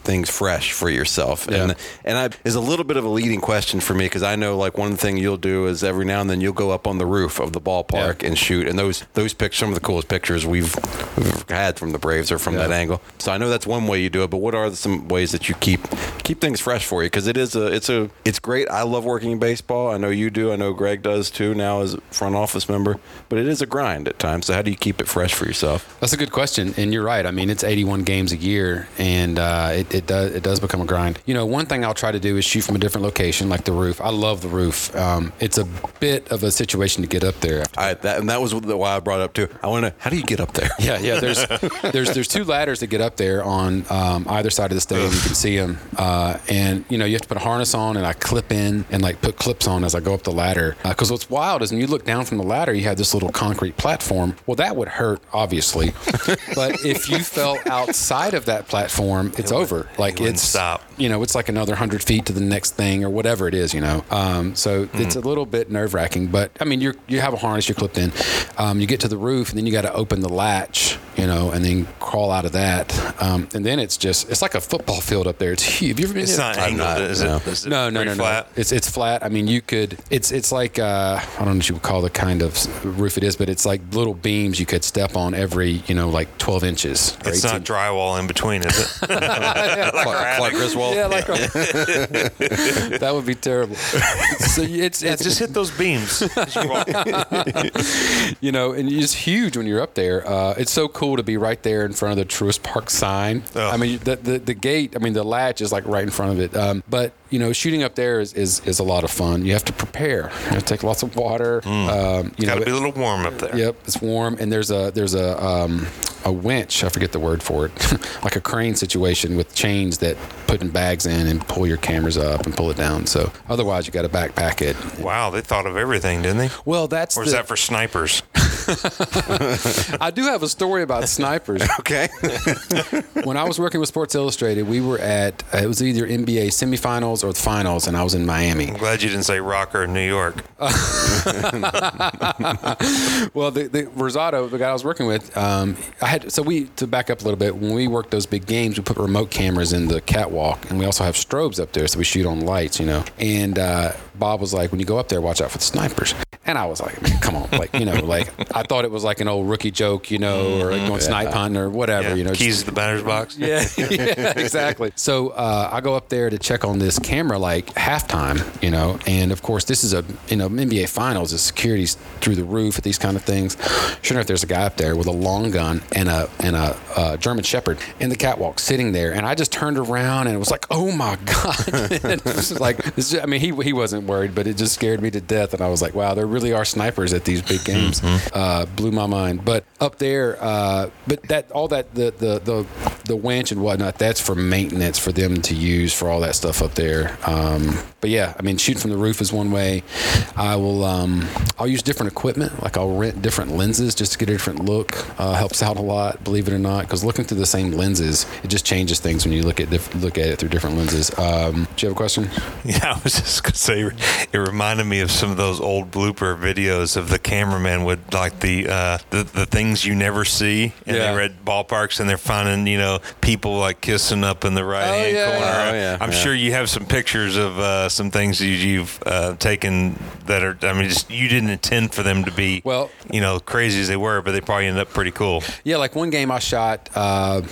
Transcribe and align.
things 0.08 0.30
fresh 0.30 0.72
for 0.72 0.88
yourself? 0.88 1.46
Yeah. 1.50 1.62
And 1.64 1.74
and 2.04 2.16
I 2.18 2.30
is 2.44 2.54
a 2.54 2.60
little 2.60 2.84
bit 2.84 2.96
of 2.96 3.04
a 3.04 3.08
leading 3.08 3.40
question 3.40 3.78
for 3.80 3.92
me 3.94 4.06
because 4.06 4.22
I 4.22 4.36
know 4.36 4.56
like 4.56 4.78
one 4.78 4.96
thing 4.96 5.18
you'll 5.18 5.36
do 5.52 5.66
is 5.66 5.84
every 5.84 6.06
now 6.06 6.20
and 6.22 6.30
then 6.30 6.40
you'll 6.40 6.54
go 6.64 6.70
up 6.70 6.86
on 6.86 6.96
the 6.98 7.06
roof 7.06 7.38
of 7.38 7.52
the 7.52 7.60
ballpark 7.60 8.22
Yeah. 8.22 8.28
and 8.28 8.38
shoot, 8.38 8.66
and 8.66 8.78
those 8.78 9.04
those 9.14 9.34
pictures, 9.34 9.58
some 9.60 9.68
of 9.68 9.74
the 9.74 9.80
coolest 9.88 10.08
pictures 10.08 10.46
we've, 10.46 10.74
we've 11.16 11.48
had 11.50 11.78
from 11.78 11.92
the 11.92 11.98
Braves 11.98 12.32
are 12.32 12.38
from 12.38 12.54
Yeah. 12.54 12.66
that 12.68 12.72
angle. 12.72 13.00
So 13.18 13.30
I 13.32 13.38
know 13.38 13.48
that's 13.50 13.66
one 13.66 13.86
way 13.86 14.00
you 14.00 14.08
do 14.10 14.22
it, 14.24 14.30
but 14.30 14.38
what 14.38 14.54
are 14.54 14.70
some 14.74 15.08
ways 15.08 15.32
that 15.32 15.48
you 15.48 15.54
keep 15.56 15.80
keep 16.24 16.40
things 16.40 16.60
fresh 16.60 16.84
for 16.86 17.02
you? 17.02 17.06
Because 17.10 17.26
it 17.26 17.36
is 17.36 17.54
a 17.54 17.66
it's 17.66 17.90
a 17.90 18.08
it's 18.24 18.38
great. 18.38 18.68
I 18.70 18.82
love 18.82 19.04
working 19.04 19.30
in 19.32 19.38
baseball. 19.38 19.90
I 19.90 19.98
know 19.98 20.08
you 20.10 20.30
do. 20.30 20.52
I 20.52 20.56
know 20.56 20.72
Greg 20.72 21.02
does 21.02 21.30
too 21.30 21.54
now 21.54 21.82
as 21.82 21.96
front 22.10 22.34
office 22.34 22.68
member, 22.68 22.96
but 23.28 23.38
it 23.38 23.46
is 23.46 23.60
a 23.60 23.66
grind 23.66 24.08
at 24.08 24.18
times. 24.18 24.46
So 24.46 24.54
how 24.54 24.62
do 24.62 24.70
you 24.70 24.76
keep 24.76 25.00
it 25.00 25.08
fresh 25.08 25.34
for 25.34 25.44
yourself? 25.44 25.96
That's 26.00 26.12
a 26.14 26.16
good 26.16 26.32
question, 26.32 26.72
and 26.78 26.92
you're 26.92 27.02
right. 27.04 27.26
I 27.26 27.30
mean, 27.30 27.50
it's 27.50 27.64
81 27.64 28.04
games 28.04 28.32
a 28.32 28.36
year, 28.36 28.88
and 28.98 29.38
uh, 29.38 29.70
it, 29.74 29.94
it 29.98 30.06
does 30.06 30.34
it 30.34 30.42
does 30.42 30.60
become 30.60 30.80
a 30.80 30.86
grind. 30.86 31.18
You 31.26 31.34
know, 31.34 31.44
one 31.44 31.66
thing 31.66 31.84
I'll 31.84 31.94
try 31.94 32.12
to 32.12 32.20
do 32.20 32.36
is 32.36 32.44
shoot 32.44 32.62
from 32.62 32.76
a 32.76 32.78
different 32.78 33.04
location, 33.04 33.48
like 33.48 33.64
the 33.64 33.72
roof. 33.72 34.00
I 34.00 34.10
love 34.10 34.40
the 34.40 34.48
roof. 34.48 34.94
Um, 34.96 35.32
it's 35.40 35.58
a 35.58 35.64
bit 36.00 36.30
of 36.30 36.42
a 36.42 36.50
situation 36.50 37.02
to 37.02 37.08
get 37.08 37.24
up 37.24 37.34
there. 37.40 37.64
I 37.76 37.94
that 37.94 38.20
and 38.20 38.30
that 38.30 38.40
was 38.40 38.54
why 38.54 38.96
I 38.96 39.00
brought 39.00 39.20
it 39.20 39.24
up 39.24 39.34
too. 39.34 39.48
I 39.62 39.66
want 39.66 39.84
to. 39.84 39.94
How 39.98 40.10
do 40.10 40.16
you 40.16 40.22
get 40.22 40.40
up 40.40 40.52
there? 40.52 40.70
Yeah, 40.78 40.98
yeah. 41.00 41.18
There's 41.18 41.44
there's 41.92 42.14
there's 42.14 42.28
two 42.28 42.44
ladders 42.44 42.80
that 42.80 42.86
get 42.86 43.00
up 43.00 43.16
there 43.16 43.42
on 43.42 43.84
um, 43.90 44.26
either 44.28 44.48
side 44.48 44.70
of 44.70 44.76
the 44.76 44.80
stadium. 44.80 45.12
You 45.12 45.20
can 45.20 45.34
see 45.34 45.56
them, 45.56 45.76
uh, 45.96 46.38
and 46.48 46.84
you 46.88 46.96
know 46.98 47.04
you 47.04 47.14
have 47.14 47.22
to 47.22 47.28
put 47.28 47.36
a 47.36 47.40
harness 47.40 47.74
on, 47.74 47.96
and 47.96 48.06
I 48.06 48.12
clip 48.12 48.52
in 48.52 48.84
and 48.90 49.02
like 49.02 49.20
put 49.20 49.36
clips 49.36 49.66
on 49.66 49.84
as 49.84 49.94
I 49.94 50.00
go 50.00 50.14
up 50.14 50.22
the 50.22 50.30
ladder. 50.32 50.76
Because 50.84 51.10
what's 51.10 51.28
wild 51.28 51.62
is 51.62 51.72
when 51.72 51.80
you 51.80 51.88
look 51.88 52.04
down 52.04 52.24
from 52.24 52.38
the 52.38 52.44
ladder, 52.44 52.72
you 52.72 52.84
have 52.84 52.96
this 52.96 53.12
little 53.12 53.30
concrete 53.30 53.76
platform. 53.76 54.36
Well, 54.46 54.54
that 54.56 54.76
would 54.76 54.88
hurt, 54.88 55.20
obviously, 55.32 55.90
but 56.54 56.84
if 56.84 57.08
you 57.10 57.18
fell 57.18 57.58
outside 57.66 58.34
of 58.34 58.44
that 58.46 58.68
platform, 58.68 59.32
it's 59.36 59.52
over. 59.52 59.87
Like 59.96 60.20
it's 60.20 60.42
stop. 60.42 60.82
You 60.98 61.08
know, 61.08 61.22
it's 61.22 61.34
like 61.34 61.48
another 61.48 61.74
hundred 61.74 62.02
feet 62.02 62.26
to 62.26 62.32
the 62.32 62.40
next 62.40 62.72
thing 62.72 63.04
or 63.04 63.10
whatever 63.10 63.48
it 63.48 63.54
is. 63.54 63.72
You 63.72 63.80
know, 63.80 64.04
um, 64.10 64.54
so 64.54 64.88
it's 64.94 65.16
a 65.16 65.20
little 65.20 65.46
bit 65.46 65.70
nerve 65.70 65.94
wracking. 65.94 66.28
But 66.28 66.52
I 66.60 66.64
mean, 66.64 66.80
you 66.80 66.94
you 67.06 67.20
have 67.20 67.32
a 67.32 67.36
harness, 67.36 67.68
you're 67.68 67.76
clipped 67.76 67.98
in. 67.98 68.12
Um, 68.56 68.80
you 68.80 68.86
get 68.86 69.00
to 69.00 69.08
the 69.08 69.16
roof, 69.16 69.50
and 69.50 69.58
then 69.58 69.66
you 69.66 69.72
got 69.72 69.82
to 69.82 69.92
open 69.92 70.20
the 70.20 70.28
latch. 70.28 70.98
You 71.16 71.26
know, 71.26 71.50
and 71.50 71.64
then 71.64 71.88
crawl 71.98 72.30
out 72.30 72.44
of 72.44 72.52
that. 72.52 72.94
Um, 73.20 73.48
and 73.52 73.66
then 73.66 73.80
it's 73.80 73.96
just 73.96 74.30
it's 74.30 74.40
like 74.40 74.54
a 74.54 74.60
football 74.60 75.00
field 75.00 75.26
up 75.26 75.38
there. 75.38 75.52
It's 75.52 75.64
huge. 75.64 75.90
Have 75.90 76.00
you 76.00 76.04
ever 76.06 76.14
been? 76.14 76.22
It's 76.22 76.38
not 76.38 76.56
angled, 76.56 76.78
not, 76.78 77.00
is 77.00 77.22
no. 77.22 77.36
it? 77.36 77.46
Is 77.48 77.66
it 77.66 77.70
no, 77.70 77.90
no, 77.90 78.04
no, 78.04 78.12
no. 78.12 78.22
flat? 78.22 78.48
It's 78.54 78.70
it's 78.70 78.88
flat. 78.88 79.24
I 79.24 79.28
mean, 79.28 79.48
you 79.48 79.60
could. 79.60 79.98
It's 80.10 80.30
it's 80.30 80.52
like 80.52 80.78
uh, 80.78 81.20
I 81.20 81.38
don't 81.38 81.48
know 81.48 81.54
what 81.56 81.68
you 81.68 81.74
would 81.74 81.82
call 81.82 82.02
the 82.02 82.10
kind 82.10 82.40
of 82.40 82.98
roof 83.00 83.18
it 83.18 83.24
is, 83.24 83.36
but 83.36 83.48
it's 83.48 83.66
like 83.66 83.80
little 83.92 84.14
beams 84.14 84.60
you 84.60 84.66
could 84.66 84.84
step 84.84 85.16
on 85.16 85.34
every 85.34 85.82
you 85.86 85.94
know 85.94 86.08
like 86.08 86.38
12 86.38 86.64
inches. 86.64 87.16
It's 87.24 87.44
18. 87.44 87.50
not 87.50 87.62
drywall 87.64 88.18
in 88.20 88.26
between, 88.26 88.62
is 88.62 88.78
it? 88.78 89.08
Clark, 89.08 90.36
Clark 90.36 90.52
Griswold. 90.52 90.87
Yeah, 90.94 91.06
like 91.06 91.26
that 93.00 93.10
would 93.12 93.26
be 93.26 93.34
terrible. 93.34 93.76
So 93.76 94.62
it's 94.62 95.02
yeah, 95.02 95.12
it's 95.12 95.22
just 95.22 95.38
hit 95.38 95.50
those 95.50 95.70
beams. 95.70 96.20
you 96.20 96.28
you 98.40 98.52
know, 98.52 98.72
and 98.72 98.90
it's 98.90 99.14
huge 99.14 99.56
when 99.56 99.66
you're 99.66 99.80
up 99.80 99.94
there. 99.94 100.26
Uh, 100.26 100.54
it's 100.58 100.72
so 100.72 100.88
cool 100.88 101.16
to 101.16 101.22
be 101.22 101.36
right 101.36 101.62
there 101.62 101.84
in 101.84 101.92
front 101.92 102.18
of 102.18 102.18
the 102.18 102.32
Truist 102.32 102.62
Park 102.62 102.90
sign. 102.90 103.42
Oh. 103.54 103.68
I 103.68 103.76
mean, 103.76 103.98
the, 104.00 104.16
the 104.16 104.38
the 104.38 104.54
gate. 104.54 104.94
I 104.96 104.98
mean, 104.98 105.12
the 105.12 105.24
latch 105.24 105.60
is 105.60 105.72
like 105.72 105.86
right 105.86 106.04
in 106.04 106.10
front 106.10 106.32
of 106.32 106.40
it. 106.40 106.56
Um, 106.56 106.82
but 106.88 107.12
you 107.30 107.38
know, 107.38 107.52
shooting 107.52 107.82
up 107.82 107.94
there 107.94 108.20
is, 108.20 108.32
is 108.32 108.60
is 108.66 108.78
a 108.78 108.84
lot 108.84 109.04
of 109.04 109.10
fun. 109.10 109.44
You 109.44 109.52
have 109.52 109.64
to 109.66 109.72
prepare. 109.72 110.30
You 110.46 110.50
have 110.50 110.58
to 110.60 110.64
take 110.64 110.82
lots 110.82 111.02
of 111.02 111.16
water. 111.16 111.60
Um, 111.66 112.32
you 112.38 112.46
Got 112.46 112.54
know, 112.54 112.58
to 112.60 112.64
be 112.66 112.70
a 112.70 112.74
little 112.74 112.92
warm 112.92 113.26
up 113.26 113.38
there. 113.38 113.56
Yep, 113.56 113.76
it's 113.84 114.00
warm, 114.00 114.36
and 114.40 114.50
there's 114.50 114.70
a 114.70 114.90
there's 114.94 115.14
a 115.14 115.42
um, 115.44 115.86
a 116.24 116.32
winch. 116.32 116.84
I 116.84 116.88
forget 116.88 117.12
the 117.12 117.20
word 117.20 117.42
for 117.42 117.66
it, 117.66 117.92
like 118.24 118.36
a 118.36 118.40
crane 118.40 118.74
situation 118.74 119.36
with 119.36 119.54
chains 119.54 119.98
that 119.98 120.16
put 120.46 120.62
in 120.62 120.70
bags 120.70 121.06
in 121.06 121.26
and 121.26 121.46
pull 121.46 121.66
your 121.66 121.76
cameras 121.76 122.16
up 122.16 122.46
and 122.46 122.56
pull 122.56 122.70
it 122.70 122.76
down. 122.76 123.06
So 123.06 123.30
otherwise, 123.48 123.86
you 123.86 123.92
got 123.92 124.02
to 124.02 124.08
backpack 124.08 124.62
it. 124.62 124.76
Wow, 124.98 125.30
they 125.30 125.42
thought 125.42 125.66
of 125.66 125.76
everything, 125.76 126.22
didn't 126.22 126.38
they? 126.38 126.50
Well, 126.64 126.88
that's 126.88 127.16
Or 127.16 127.22
is 127.24 127.30
the, 127.30 127.36
that 127.38 127.46
for 127.48 127.56
snipers? 127.56 128.22
I 130.00 130.10
do 130.14 130.22
have 130.22 130.42
a 130.42 130.48
story 130.48 130.82
about 130.82 131.08
snipers. 131.08 131.62
Okay. 131.80 132.08
when 133.24 133.36
I 133.36 133.44
was 133.44 133.58
working 133.58 133.80
with 133.80 133.88
Sports 133.88 134.14
Illustrated, 134.14 134.68
we 134.68 134.80
were 134.80 134.98
at 134.98 135.42
it 135.52 135.66
was 135.66 135.82
either 135.82 136.06
NBA 136.06 136.48
semifinals 136.48 137.17
or 137.24 137.32
the 137.32 137.38
finals, 137.40 137.86
and 137.86 137.96
I 137.96 138.02
was 138.02 138.14
in 138.14 138.26
Miami. 138.26 138.68
I'm 138.68 138.76
glad 138.76 139.02
you 139.02 139.08
didn't 139.08 139.24
say 139.24 139.40
Rocker 139.40 139.84
in 139.84 139.92
New 139.92 140.06
York. 140.06 140.44
Well, 143.34 143.50
the, 143.50 143.68
the 143.68 143.84
Rosato, 143.84 144.50
the 144.50 144.58
guy 144.58 144.70
I 144.70 144.72
was 144.72 144.84
working 144.84 145.06
with, 145.06 145.36
um, 145.36 145.76
I 146.00 146.06
had 146.06 146.32
so 146.32 146.42
we 146.42 146.64
to 146.76 146.86
back 146.86 147.10
up 147.10 147.20
a 147.20 147.24
little 147.24 147.38
bit. 147.38 147.56
When 147.56 147.74
we 147.74 147.86
worked 147.86 148.10
those 148.10 148.26
big 148.26 148.46
games, 148.46 148.78
we 148.78 148.84
put 148.84 148.96
remote 148.96 149.30
cameras 149.30 149.72
in 149.72 149.88
the 149.88 150.00
catwalk, 150.00 150.68
and 150.70 150.78
we 150.78 150.84
also 150.84 151.04
have 151.04 151.14
strobes 151.14 151.60
up 151.60 151.72
there, 151.72 151.86
so 151.88 151.98
we 151.98 152.04
shoot 152.04 152.26
on 152.26 152.40
lights, 152.40 152.80
you 152.80 152.86
know. 152.86 153.04
And 153.18 153.58
uh, 153.58 153.92
Bob 154.14 154.40
was 154.40 154.54
like, 154.54 154.70
"When 154.70 154.80
you 154.80 154.86
go 154.86 154.98
up 154.98 155.08
there, 155.08 155.20
watch 155.20 155.40
out 155.40 155.50
for 155.50 155.58
the 155.58 155.64
snipers." 155.64 156.14
And 156.48 156.56
I 156.56 156.64
was 156.64 156.80
like, 156.80 157.00
man, 157.02 157.20
come 157.20 157.36
on, 157.36 157.48
like 157.52 157.74
you 157.78 157.84
know, 157.84 157.94
like 158.04 158.32
I 158.56 158.62
thought 158.62 158.84
it 158.86 158.90
was 158.90 159.04
like 159.04 159.20
an 159.20 159.28
old 159.28 159.48
rookie 159.48 159.70
joke, 159.70 160.10
you 160.10 160.18
know, 160.18 160.60
or 160.62 160.72
like 160.72 160.88
going 160.88 161.00
snipe 161.00 161.28
hunting 161.28 161.60
or 161.60 161.68
whatever, 161.68 162.08
Yeah. 162.08 162.14
you 162.14 162.24
know. 162.24 162.32
Keys 162.32 162.46
just- 162.46 162.60
to 162.60 162.66
the 162.66 162.72
batter's 162.72 163.02
box. 163.02 163.36
yeah, 163.38 163.64
yeah, 163.76 164.32
exactly. 164.34 164.90
So 164.96 165.28
uh, 165.28 165.68
I 165.70 165.82
go 165.82 165.94
up 165.94 166.08
there 166.08 166.30
to 166.30 166.38
check 166.38 166.64
on 166.64 166.78
this 166.78 166.98
camera 166.98 167.38
like 167.38 167.66
halftime, 167.74 168.40
you 168.62 168.70
know, 168.70 168.98
and 169.06 169.30
of 169.30 169.42
course 169.42 169.64
this 169.64 169.84
is 169.84 169.92
a 169.92 170.02
you 170.28 170.36
know 170.36 170.48
NBA 170.48 170.88
Finals. 170.88 171.32
The 171.32 171.38
security's 171.38 171.96
through 172.22 172.36
the 172.36 172.44
roof 172.44 172.78
at 172.78 172.82
these 172.84 172.98
kind 172.98 173.14
of 173.14 173.22
things. 173.22 173.58
Sure 174.00 174.16
enough, 174.16 174.26
there's 174.26 174.42
a 174.42 174.46
guy 174.46 174.62
up 174.62 174.78
there 174.78 174.96
with 174.96 175.06
a 175.06 175.12
long 175.12 175.50
gun 175.50 175.82
and 175.94 176.08
a 176.08 176.30
and 176.40 176.56
a 176.56 176.78
uh, 176.96 177.16
German 177.18 177.44
Shepherd 177.44 177.78
in 178.00 178.08
the 178.08 178.16
catwalk 178.16 178.58
sitting 178.58 178.92
there, 178.92 179.12
and 179.12 179.26
I 179.26 179.34
just 179.34 179.52
turned 179.52 179.76
around 179.76 180.28
and 180.28 180.34
it 180.34 180.38
was 180.38 180.50
like, 180.50 180.64
oh 180.70 180.90
my 180.92 181.16
god! 181.26 181.68
and 181.74 182.20
it 182.20 182.24
just 182.24 182.58
like, 182.58 182.80
I 183.22 183.26
mean, 183.26 183.40
he 183.42 183.52
he 183.62 183.74
wasn't 183.74 184.04
worried, 184.06 184.34
but 184.34 184.46
it 184.46 184.56
just 184.56 184.72
scared 184.74 185.02
me 185.02 185.10
to 185.10 185.20
death, 185.20 185.52
and 185.52 185.60
I 185.60 185.68
was 185.68 185.82
like, 185.82 185.92
wow, 185.94 186.14
there 186.14 186.26
really 186.26 186.37
are 186.52 186.64
snipers 186.64 187.12
at 187.12 187.24
these 187.24 187.42
big 187.42 187.64
games. 187.64 188.00
Uh, 188.32 188.66
blew 188.76 188.90
my 188.92 189.06
mind. 189.06 189.44
But 189.44 189.64
up 189.80 189.98
there, 189.98 190.36
uh, 190.42 190.90
but 191.06 191.22
that 191.24 191.50
all 191.52 191.68
that 191.68 191.94
the 191.94 192.10
the 192.16 192.38
the 192.40 192.66
the 193.04 193.16
winch 193.16 193.52
and 193.52 193.62
whatnot, 193.62 193.98
that's 193.98 194.20
for 194.20 194.34
maintenance 194.34 194.98
for 194.98 195.12
them 195.12 195.40
to 195.42 195.54
use 195.54 195.92
for 195.92 196.08
all 196.08 196.20
that 196.20 196.34
stuff 196.34 196.62
up 196.62 196.74
there. 196.74 197.16
Um, 197.26 197.76
but 198.00 198.10
yeah, 198.10 198.34
I 198.38 198.42
mean, 198.42 198.58
shooting 198.58 198.80
from 198.80 198.90
the 198.90 198.96
roof 198.96 199.20
is 199.20 199.32
one 199.32 199.50
way. 199.50 199.82
I 200.36 200.56
will 200.56 200.84
um, 200.84 201.26
I'll 201.58 201.66
use 201.66 201.82
different 201.82 202.12
equipment, 202.12 202.62
like 202.62 202.76
I'll 202.76 202.94
rent 202.96 203.22
different 203.22 203.52
lenses 203.52 203.94
just 203.94 204.12
to 204.12 204.18
get 204.18 204.28
a 204.28 204.32
different 204.32 204.64
look. 204.64 204.92
Uh, 205.20 205.34
helps 205.34 205.62
out 205.62 205.76
a 205.76 205.80
lot, 205.82 206.22
believe 206.24 206.48
it 206.48 206.54
or 206.54 206.58
not, 206.58 206.82
because 206.84 207.04
looking 207.04 207.24
through 207.24 207.38
the 207.38 207.46
same 207.46 207.72
lenses, 207.72 208.26
it 208.42 208.48
just 208.48 208.64
changes 208.64 209.00
things 209.00 209.24
when 209.24 209.32
you 209.32 209.42
look 209.42 209.60
at 209.60 209.70
diff- 209.70 209.94
look 209.96 210.18
at 210.18 210.26
it 210.26 210.38
through 210.38 210.48
different 210.50 210.76
lenses. 210.76 211.16
Um, 211.18 211.66
do 211.76 211.86
you 211.86 211.88
have 211.88 211.92
a 211.92 211.94
question? 211.94 212.28
Yeah, 212.64 212.92
I 212.94 213.00
was 213.02 213.14
just 213.14 213.42
gonna 213.42 213.54
say 213.54 213.80
it 214.32 214.36
reminded 214.38 214.84
me 214.84 215.00
of 215.00 215.10
some 215.10 215.30
of 215.30 215.36
those 215.36 215.58
old 215.60 215.90
blooper 216.36 216.54
videos 216.54 216.96
of 216.96 217.08
the 217.10 217.18
cameraman 217.18 217.84
with 217.84 218.12
like 218.12 218.40
the 218.40 218.68
uh, 218.68 218.98
the, 219.10 219.22
the 219.24 219.46
things 219.46 219.84
you 219.84 219.94
never 219.94 220.24
see, 220.24 220.72
and 220.86 220.96
Yeah. 220.96 221.12
they're 221.12 221.20
at 221.22 221.44
ballparks 221.44 222.00
and 222.00 222.08
they're 222.08 222.16
finding 222.18 222.66
you 222.66 222.78
know 222.78 223.00
people 223.20 223.58
like 223.58 223.80
kissing 223.80 224.24
up 224.24 224.44
in 224.44 224.54
the 224.54 224.64
right 224.64 224.84
hand 224.84 225.16
yeah. 225.16 225.30
corner. 225.30 225.46
Oh, 225.46 225.74
yeah, 225.74 225.98
I'm 226.00 226.10
yeah. 226.10 226.16
sure 226.18 226.34
you 226.34 226.52
have 226.52 226.70
some 226.70 226.86
pictures 226.86 227.36
of 227.36 227.58
uh, 227.58 227.88
some 227.88 228.10
things 228.10 228.40
you, 228.40 228.50
you've 228.50 228.98
uh, 229.06 229.36
taken 229.36 229.98
that 230.26 230.42
are 230.42 230.56
I 230.62 230.72
mean 230.72 230.88
just 230.88 231.10
you 231.10 231.28
didn't 231.28 231.50
intend 231.50 231.92
for 231.94 232.02
them 232.02 232.24
to 232.24 232.30
be 232.32 232.62
Well- 232.64 232.90
you 233.10 233.20
know 233.20 233.40
crazy 233.40 233.80
as 233.80 233.88
they 233.88 233.96
were, 233.96 234.22
but 234.22 234.32
they 234.32 234.40
probably 234.40 234.66
ended 234.66 234.82
up 234.82 234.90
pretty 234.92 235.10
cool. 235.10 235.42
Yeah, 235.64 235.76
like 235.76 235.94
one 235.94 236.10
game 236.10 236.30
I 236.30 236.38
shot, 236.38 236.88
uh, 236.94 237.42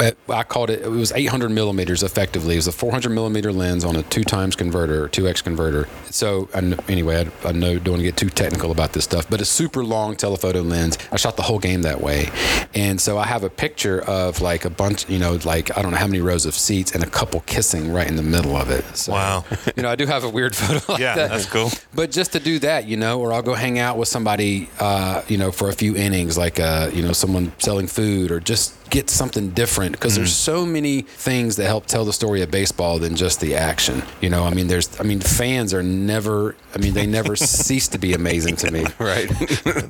at- 0.00 0.16
I 0.28 0.42
called 0.42 0.70
it, 0.70 0.82
it 0.82 0.88
was 0.90 1.12
800 1.12 1.48
millimeters 1.50 2.02
effectively. 2.02 2.54
It 2.54 2.58
was 2.58 2.66
a 2.66 2.72
400 2.72 3.10
millimeter 3.10 3.52
lens 3.52 3.84
on 3.84 3.96
a 3.96 4.02
two 4.02 4.24
times 4.24 4.56
converter, 4.56 5.08
2x 5.08 5.42
converter. 5.42 5.88
So, 6.10 6.48
I 6.54 6.58
anyway, 6.88 7.26
I, 7.44 7.48
I 7.48 7.52
know, 7.52 7.78
don't 7.78 7.92
want 7.94 8.00
to 8.00 8.04
get 8.04 8.16
too 8.26 8.34
technical 8.34 8.70
about 8.70 8.92
this 8.92 9.04
stuff, 9.04 9.28
but 9.30 9.40
a 9.40 9.44
super 9.44 9.84
long 9.84 10.16
telephoto 10.16 10.62
lens. 10.62 10.98
I 11.12 11.16
shot 11.16 11.36
the 11.36 11.42
whole 11.42 11.58
game 11.58 11.82
that 11.82 12.00
way. 12.00 12.30
And 12.74 13.00
so 13.00 13.18
I 13.18 13.24
have 13.26 13.44
a 13.44 13.50
picture 13.50 14.00
of 14.02 14.40
like 14.40 14.64
a 14.64 14.70
bunch, 14.70 15.08
you 15.08 15.18
know, 15.18 15.38
like 15.44 15.76
I 15.76 15.82
don't 15.82 15.92
know 15.92 15.96
how 15.98 16.06
many 16.06 16.20
rows 16.20 16.46
of 16.46 16.54
seats 16.54 16.92
and 16.94 17.02
a 17.04 17.06
couple 17.10 17.40
kissing 17.40 17.92
right 17.92 18.08
in 18.08 18.16
the 18.16 18.22
middle 18.22 18.56
of 18.56 18.70
it. 18.70 18.84
So, 18.96 19.12
Wow. 19.12 19.44
You 19.76 19.82
know, 19.82 19.90
I 19.90 19.96
do 19.96 20.06
have 20.06 20.24
a 20.24 20.28
weird 20.30 20.56
photo 20.60 20.92
like 20.92 21.00
Yeah, 21.00 21.14
that. 21.16 21.30
that's 21.30 21.46
cool. 21.46 21.70
But 21.94 22.10
just 22.10 22.32
to 22.32 22.40
do 22.40 22.58
that, 22.60 22.86
you 22.86 22.96
know, 22.96 23.20
or 23.20 23.32
I'll 23.32 23.42
go 23.42 23.54
hang 23.54 23.78
out 23.78 23.98
with 23.98 24.08
somebody, 24.08 24.68
uh, 24.80 25.22
you 25.28 25.36
know, 25.38 25.50
for 25.52 25.68
a 25.68 25.72
few 25.72 25.96
innings, 25.96 26.36
like, 26.38 26.58
uh, 26.58 26.90
you 26.92 27.02
know, 27.02 27.12
someone 27.12 27.52
selling 27.58 27.86
food 27.86 28.30
or 28.30 28.40
just 28.40 28.74
get 28.88 29.10
something 29.10 29.50
different 29.50 29.92
because 29.92 30.14
there's 30.14 30.34
so 30.34 30.64
many 30.64 31.02
things 31.02 31.56
that 31.56 31.66
help 31.66 31.86
tell 31.86 32.04
the 32.04 32.12
story 32.12 32.40
of 32.42 32.50
baseball 32.52 32.98
than 33.00 33.16
just 33.16 33.40
the 33.40 33.54
action. 33.56 34.00
You 34.20 34.30
know, 34.30 34.44
I 34.44 34.50
mean, 34.54 34.68
there's, 34.68 34.98
I 35.00 35.02
mean, 35.02 35.18
fans 35.20 35.74
are 35.74 35.82
never, 35.82 36.54
I 36.74 36.78
mean, 36.78 36.94
they 36.94 37.06
never 37.06 37.34
cease 37.66 37.88
to 37.88 37.98
be 37.98 38.05
amazing 38.14 38.56
to 38.56 38.70
me. 38.70 38.84
Right. 38.98 39.28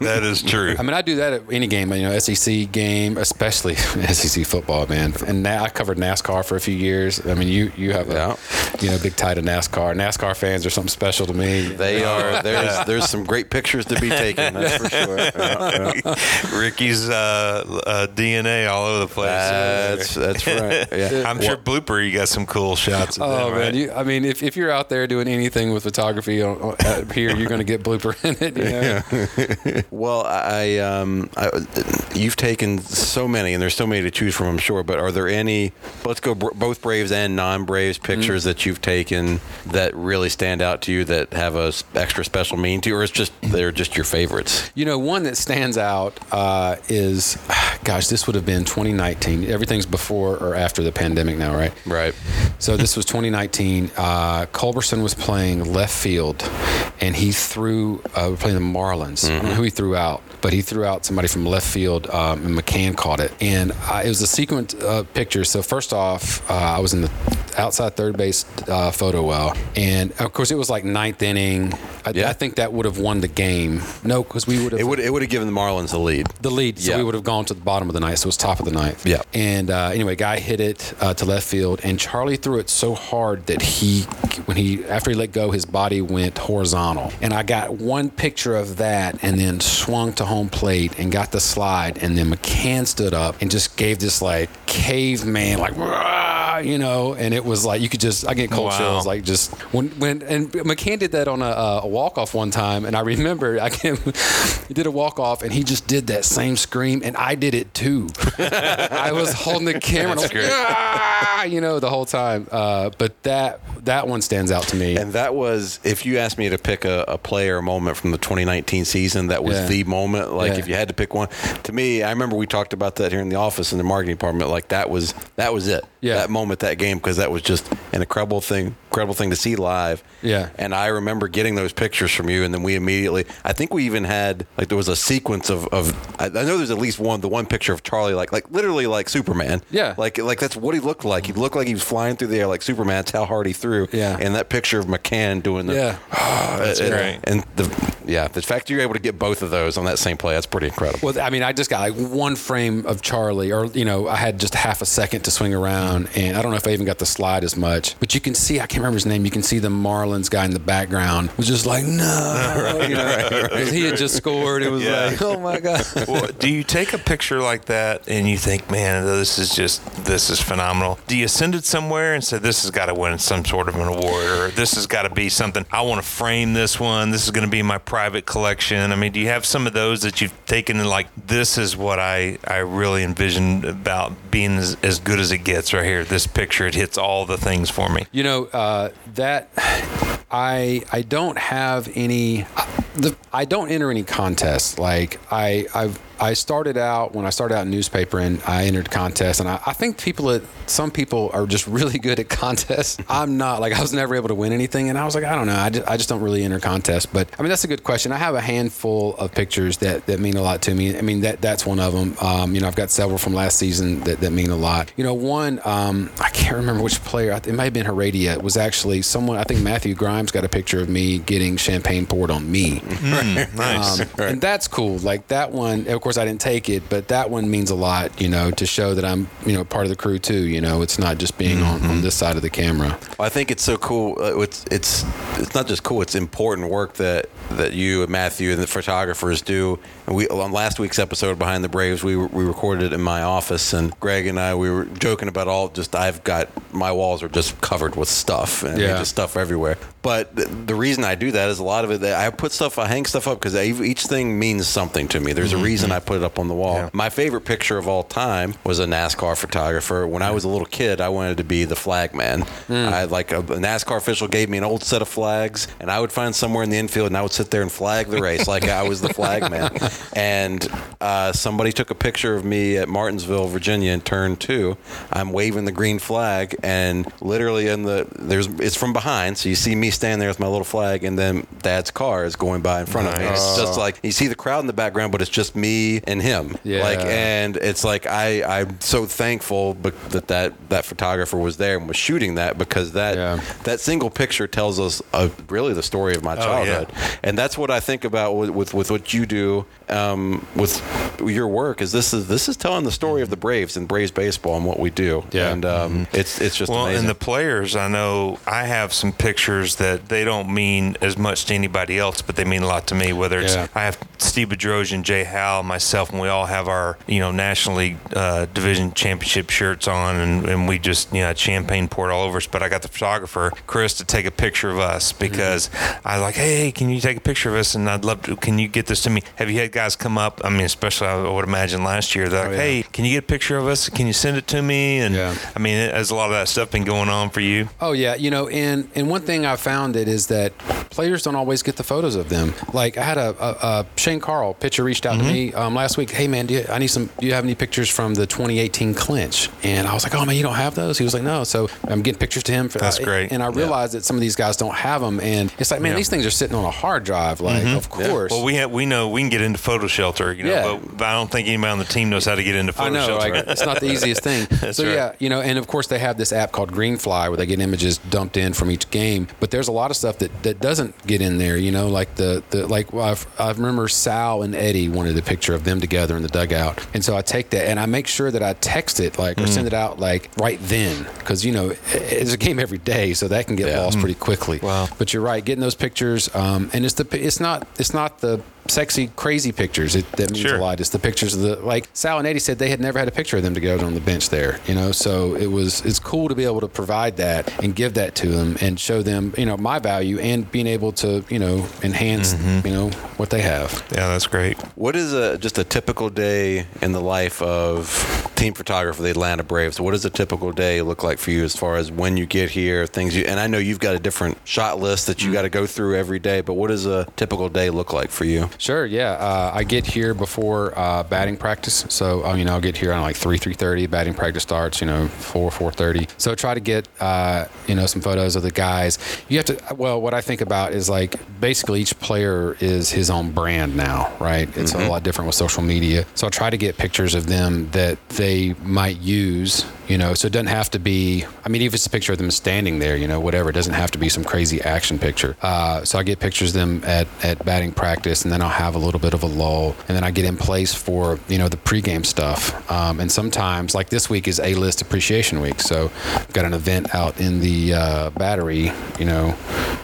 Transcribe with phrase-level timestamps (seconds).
[0.01, 0.75] that is true.
[0.79, 4.87] I mean, I do that at any game, you know, SEC game, especially SEC football,
[4.87, 5.15] man.
[5.27, 7.25] And na- I covered NASCAR for a few years.
[7.27, 8.37] I mean, you you have a Yeah.
[8.81, 9.95] you know big tie to NASCAR.
[9.95, 11.69] NASCAR fans are something special to me.
[11.69, 12.43] They are.
[12.43, 14.55] There's there's some great pictures to be taken.
[14.55, 15.19] That's for sure.
[15.19, 16.59] Yeah, yeah.
[16.59, 19.29] Ricky's uh, uh, DNA all over the place.
[19.31, 20.87] That's that's right.
[20.93, 21.25] Yeah.
[21.27, 22.05] I'm sure blooper.
[22.05, 23.17] You got some cool shots.
[23.17, 23.75] Of Oh them, man, right?
[23.75, 27.05] you, I mean, if, if you're out there doing anything with photography on, on, uh,
[27.13, 28.57] here, you're going to get blooper in it.
[28.57, 29.83] You know?
[29.91, 31.51] Well, I, um, I,
[32.15, 34.83] you've taken so many, and there's so many to choose from, I'm sure.
[34.83, 35.73] But are there any?
[36.05, 40.83] Let's go br- both Braves and non-Braves pictures that you've taken that really stand out
[40.83, 43.73] to you that have a s- extra special meaning to you, or it's just they're
[43.73, 44.71] just your favorites?
[44.75, 47.39] You know, one that stands out uh, is,
[47.85, 49.45] gosh, this would have been 2019.
[49.45, 51.73] Everything's before or after the pandemic now, right?
[51.87, 52.15] Right.
[52.59, 53.91] So this was 2019.
[53.97, 56.49] Uh, Culberson was playing left field,
[57.01, 57.96] and he threw.
[58.15, 59.29] Uh, we're playing the Marlins.
[59.29, 62.09] I don't know who he threw out, but he threw out somebody from left field,
[62.11, 63.33] um, and McCann caught it.
[63.41, 65.51] And uh, it was a sequence of pictures.
[65.51, 67.09] So first off, uh, I was in the
[67.59, 71.73] outside third base uh, photo well, and of course it was like ninth inning.
[72.05, 72.29] I, Yeah.
[72.31, 73.83] I think that would have won the game.
[74.05, 76.27] No, because we would have It would it would have given the Marlins the lead.
[76.41, 76.99] the lead, so Yeah.
[76.99, 78.19] we would have gone to the bottom of the ninth.
[78.21, 79.05] So it was top of the ninth.
[79.07, 79.23] Yeah.
[79.35, 82.95] And uh, anyway, guy hit it uh, to left field, and Charlie threw it so
[82.95, 84.03] hard that he,
[84.47, 87.13] when he after he let go, his body went horizontal.
[87.21, 91.33] And I got one picture of that, and then swung to home plate and got
[91.33, 95.75] the slide, and then McCann stood up and just gave this like caveman like.
[96.65, 98.79] You know, and it was like you could just I get cold Wow.
[98.79, 102.51] chills like just when when and McCann did that on a, a walk off one
[102.51, 103.97] time, and I remember I can
[104.69, 107.55] he did a walk off, and he just did that same scream, and I did
[107.55, 108.09] it too.
[108.39, 112.49] I was holding the camera, and I was like, "Ah," you know, the whole time.
[112.51, 114.97] Uh, but that that one stands out to me.
[114.97, 118.19] And that was, if you asked me to pick a, a player moment from the
[118.19, 119.67] 2019 season, that was Yeah.
[119.67, 120.33] the moment.
[120.33, 120.59] Like, Yeah.
[120.59, 121.29] if you had to pick one,
[121.65, 124.15] to me, I remember we talked about that here in the office in the marketing
[124.17, 124.51] department.
[124.51, 125.85] Like, that was that was it.
[126.01, 126.17] Yeah.
[126.17, 129.57] That moment, that game, because that was just an incredible thing, incredible thing to see
[129.57, 130.05] live.
[130.23, 130.51] Yeah.
[130.57, 133.85] And I remember getting those pictures from you, and then we immediately, I think we
[133.87, 136.99] even had like there was a sequence of of I, I know there's at least
[137.01, 139.63] one, the one picture of Charlie, like like literally like Superman.
[139.71, 139.95] Yeah.
[139.99, 141.27] Like like that's what he looked like.
[141.27, 142.97] He looked like he was flying through the air like Superman.
[142.99, 143.76] That's how hard he threw.
[143.93, 144.17] Yeah.
[144.21, 145.99] And that picture of McCann doing the Yeah.
[146.59, 147.21] that's great.
[147.25, 150.17] And the yeah, the fact you're able to get both of those on that same
[150.17, 151.01] play, that's pretty incredible.
[151.03, 154.15] Well, I mean, I just got like one frame of Charlie, or you know, I
[154.15, 156.87] had just half a second to swing around, and I don't know if I even
[156.87, 157.99] got the slide as much.
[157.99, 159.25] But you can see, I can't remember his name.
[159.25, 163.49] You can see the Marlins guy in the background was just like, no, you know,
[163.51, 164.63] 'cause he had just scored.
[164.63, 165.07] It was Yeah.
[165.07, 165.85] like, oh my god.
[166.09, 169.85] well, do you take a picture like that and you think, man, this is just
[170.05, 171.01] this is phenomenal?
[171.09, 173.89] Do you send it somewhere and say this has got to win some sort sort
[173.89, 175.65] of an award, or this has got to be something.
[175.71, 177.11] I want to frame this one.
[177.11, 178.93] This is going to be my private collection.
[178.93, 181.77] I mean, do you have some of those that you've taken and like this is
[181.77, 186.05] what I I really envisioned about being as, as good as it gets right here.
[186.05, 188.07] This picture it hits all the things for me.
[188.13, 189.49] You know uh, that
[190.31, 192.47] I I don't have any.
[192.95, 194.79] The, I don't enter any contests.
[194.79, 198.91] Like I I've I started out when I started out in newspaper and I entered
[198.91, 202.99] contests and I, I think people at some people are just really good at contests.
[203.09, 205.35] I'm not like I was never able to win anything and I was like I
[205.35, 207.07] don't know I just, I just don't really enter contests.
[207.07, 208.13] But I mean that's a good question.
[208.13, 210.97] I have a handful of pictures that, that mean a lot to me.
[210.97, 212.17] I mean that that's one of them.
[212.21, 214.93] Um, you know I've got several from last season that, that mean a lot.
[214.97, 218.35] You know one um, I can't remember which player it might have been Heredia.
[218.35, 222.07] It was actually someone I think Matthew Grimes got a picture of me getting champagne
[222.07, 222.81] poured on me.
[222.81, 224.01] Mm, nice.
[224.01, 224.99] Um, and that's cool.
[224.99, 228.21] Like that one, of course, I didn't take it, but that one means a lot,
[228.21, 230.47] you know, to show that I'm, you know, part of the crew too.
[230.47, 232.97] You know, it's not just being on, on this side of the camera.
[233.19, 234.17] I think it's so cool.
[234.23, 235.05] Uh, It's it's
[235.39, 236.03] it's not just cool.
[236.03, 239.79] It's important work that that you and Matthew and the photographers do.
[240.07, 243.23] And we on last week's episode behind the Braves, we we recorded it in my
[243.23, 245.69] office, and Greg and I we were joking about all.
[245.71, 248.99] Just I've got my walls are just covered with stuff, and Yeah.
[248.99, 249.77] just stuff everywhere.
[250.07, 252.03] But the, reason I do that is a lot of it.
[252.03, 255.33] that I put stuff, I hang stuff up because each thing means something to me.
[255.33, 256.77] There's a reason I put it up on the wall.
[256.77, 256.91] Yeah.
[256.93, 260.07] My favorite picture of all time was a NASCAR photographer.
[260.07, 262.47] When I was a little kid, I wanted to be the flag man.
[262.69, 265.99] I like a, a NASCAR official gave me an old set of flags, and I
[265.99, 268.47] would find somewhere in the infield, and I would sit there and flag the race
[268.47, 269.77] like I was the flag man.
[270.17, 270.67] And
[271.01, 274.79] uh, somebody took a picture of me at Martinsville, Virginia, in turn two.
[275.13, 279.55] I'm waving the green flag, and literally in the there's it's from behind, so you
[279.55, 282.81] see me standing there with my little flag, and then Dad's car is going by
[282.81, 283.25] in front of me.
[283.25, 286.01] And it's just like you see the crowd in the background, but it's just me
[286.07, 286.57] and him.
[286.65, 286.83] Yeah.
[286.83, 291.89] Like, and it's like I I'm so thankful that that that photographer was there and
[291.89, 293.41] was shooting that because that Yeah.
[293.65, 296.45] that single picture tells us uh, really the story of my Oh, yeah.
[296.45, 296.89] childhood,
[297.23, 300.81] and that's what I think about with with, with what you do um, with
[301.25, 301.81] your work.
[301.81, 304.65] Is this is this is telling the story of the Braves and Braves baseball and
[304.67, 305.25] what we do.
[305.33, 305.53] Yeah.
[305.53, 307.01] and um, it's it's just Well, amazing.
[307.01, 311.47] and the players, I know I have some pictures that they don't mean as much
[311.47, 313.13] to anybody else, but they mean a lot to me.
[313.13, 313.69] Whether it's Yeah.
[313.75, 317.77] I have Steve Bedrosian, Jay Howell, myself, and we all have our you know National
[317.77, 322.25] League uh, Division Championship shirts on, and, and we just you know champagne poured all
[322.25, 322.47] over us.
[322.47, 325.71] But I got the photographer Chris to take a picture of us because
[326.05, 327.75] I was like, hey, can you take a picture of us?
[327.75, 328.37] And I'd love to.
[328.37, 329.23] Can you get this to me?
[329.37, 330.41] Have you had guys come up?
[330.45, 332.29] I mean, especially I would imagine last year.
[332.29, 332.63] They're like, yeah.
[332.63, 333.89] hey, can you get a picture of us?
[333.89, 334.99] Can you send it to me?
[334.99, 335.37] And Yeah.
[335.55, 337.69] I mean, has a lot of that stuff been going on for you?
[337.81, 340.57] Oh yeah, you know, and and one thing I found it is that
[340.91, 342.55] players don't always get the photos of them.
[342.73, 343.51] Like I had a, a,
[343.81, 346.11] a Shane Carle pitcher reached out to me um, last week.
[346.11, 347.07] Hey man, do you, I need some.
[347.19, 349.51] Do you have any pictures from the 2018 clinch?
[349.65, 350.99] And I was like, oh man, you don't have those.
[350.99, 351.43] He was like, no.
[351.43, 352.69] So I'm getting pictures to him.
[352.69, 353.33] For, That's great.
[353.33, 355.93] And I realized that some of these guys don't have them, and it's like, man,
[355.93, 355.97] Yeah.
[355.97, 357.41] these things are sitting on a hard drive.
[357.41, 358.31] Like, of course.
[358.31, 360.81] Well, we have, we know we can get into PhotoShelter, you know, Yeah.
[360.97, 362.93] but, I don't think anybody on the team knows how to get into Photo I
[362.93, 363.31] know, Shelter.
[363.35, 364.47] like, it's not the easiest thing.
[364.61, 364.93] That's so right.
[364.95, 367.59] yeah, you know, and of course they have this app called Greenfly where they get
[367.61, 369.27] images dumped in from each game.
[369.41, 371.57] But there's a lot of stuff that, that doesn't get in there.
[371.57, 375.23] You know, like the the like well, I've, I remember Sal and Eddie wanted a
[375.23, 378.07] picture of them together in the dugout, and so I take that and I make
[378.07, 379.49] sure that I text it like or Mm.
[379.49, 383.29] send it out like right then because you know it's a game every day, so
[383.29, 383.81] that can get Yeah.
[383.81, 384.59] lost pretty quickly.
[384.63, 384.89] Wow.
[384.99, 388.43] But you're right, getting those pictures, um, and it's the it's not it's not the
[388.69, 390.57] sexy crazy pictures it, that means Sure.
[390.57, 390.81] a lot.
[390.81, 393.13] It's the pictures of the like Sal and Eddie said they had never had a
[393.13, 394.93] picture of them together on the bench there, you know.
[394.93, 398.29] So it was it's cool to be able to provide that and give that to
[398.29, 402.35] them and show them, you know, my value and being able to, you know, enhance,
[402.35, 402.67] Mm-hmm.
[402.67, 403.85] you know, what they have.
[403.93, 404.59] yeah, that's great.
[404.77, 409.11] What is a just a typical day in the life of team photographer of the
[409.11, 409.81] Atlanta Braves?
[409.81, 412.51] What does a typical day look like for you as far as when you get
[412.51, 415.43] here, things you and I know you've got a different shot list that you got
[415.43, 418.49] to go through every day, but what does a typical day look like for you?
[418.59, 419.13] Sure, yeah.
[419.13, 422.93] Uh, I get here before uh, batting practice, so uh, you know I'll get here
[422.93, 423.87] on like three three thirty.
[423.87, 426.07] Batting practice starts, you know, four four thirty.
[426.17, 428.99] So try to get uh, you know some photos of the guys.
[429.29, 429.75] You have to.
[429.75, 434.13] Well, what I think about is like basically each player is his own brand now,
[434.21, 434.49] right?
[434.57, 436.07] It's a lot different with social media.
[436.15, 439.65] So I try to get pictures of them that they might use.
[439.89, 441.25] You know, so it doesn't have to be.
[441.45, 443.51] I mean, even if it's a picture of them standing there, you know, whatever.
[443.51, 445.37] It doesn't have to be some crazy action picture.
[445.43, 448.77] Uh, so I get pictures of them at, at batting practice, and then I'll have
[448.77, 451.49] a little bit of a lull, and then I get in place for you know
[451.49, 452.71] the pregame stuff.
[452.71, 456.55] Um, and sometimes, like this week is A List Appreciation Week, so I've got an
[456.55, 459.35] event out in the uh, Battery, you know,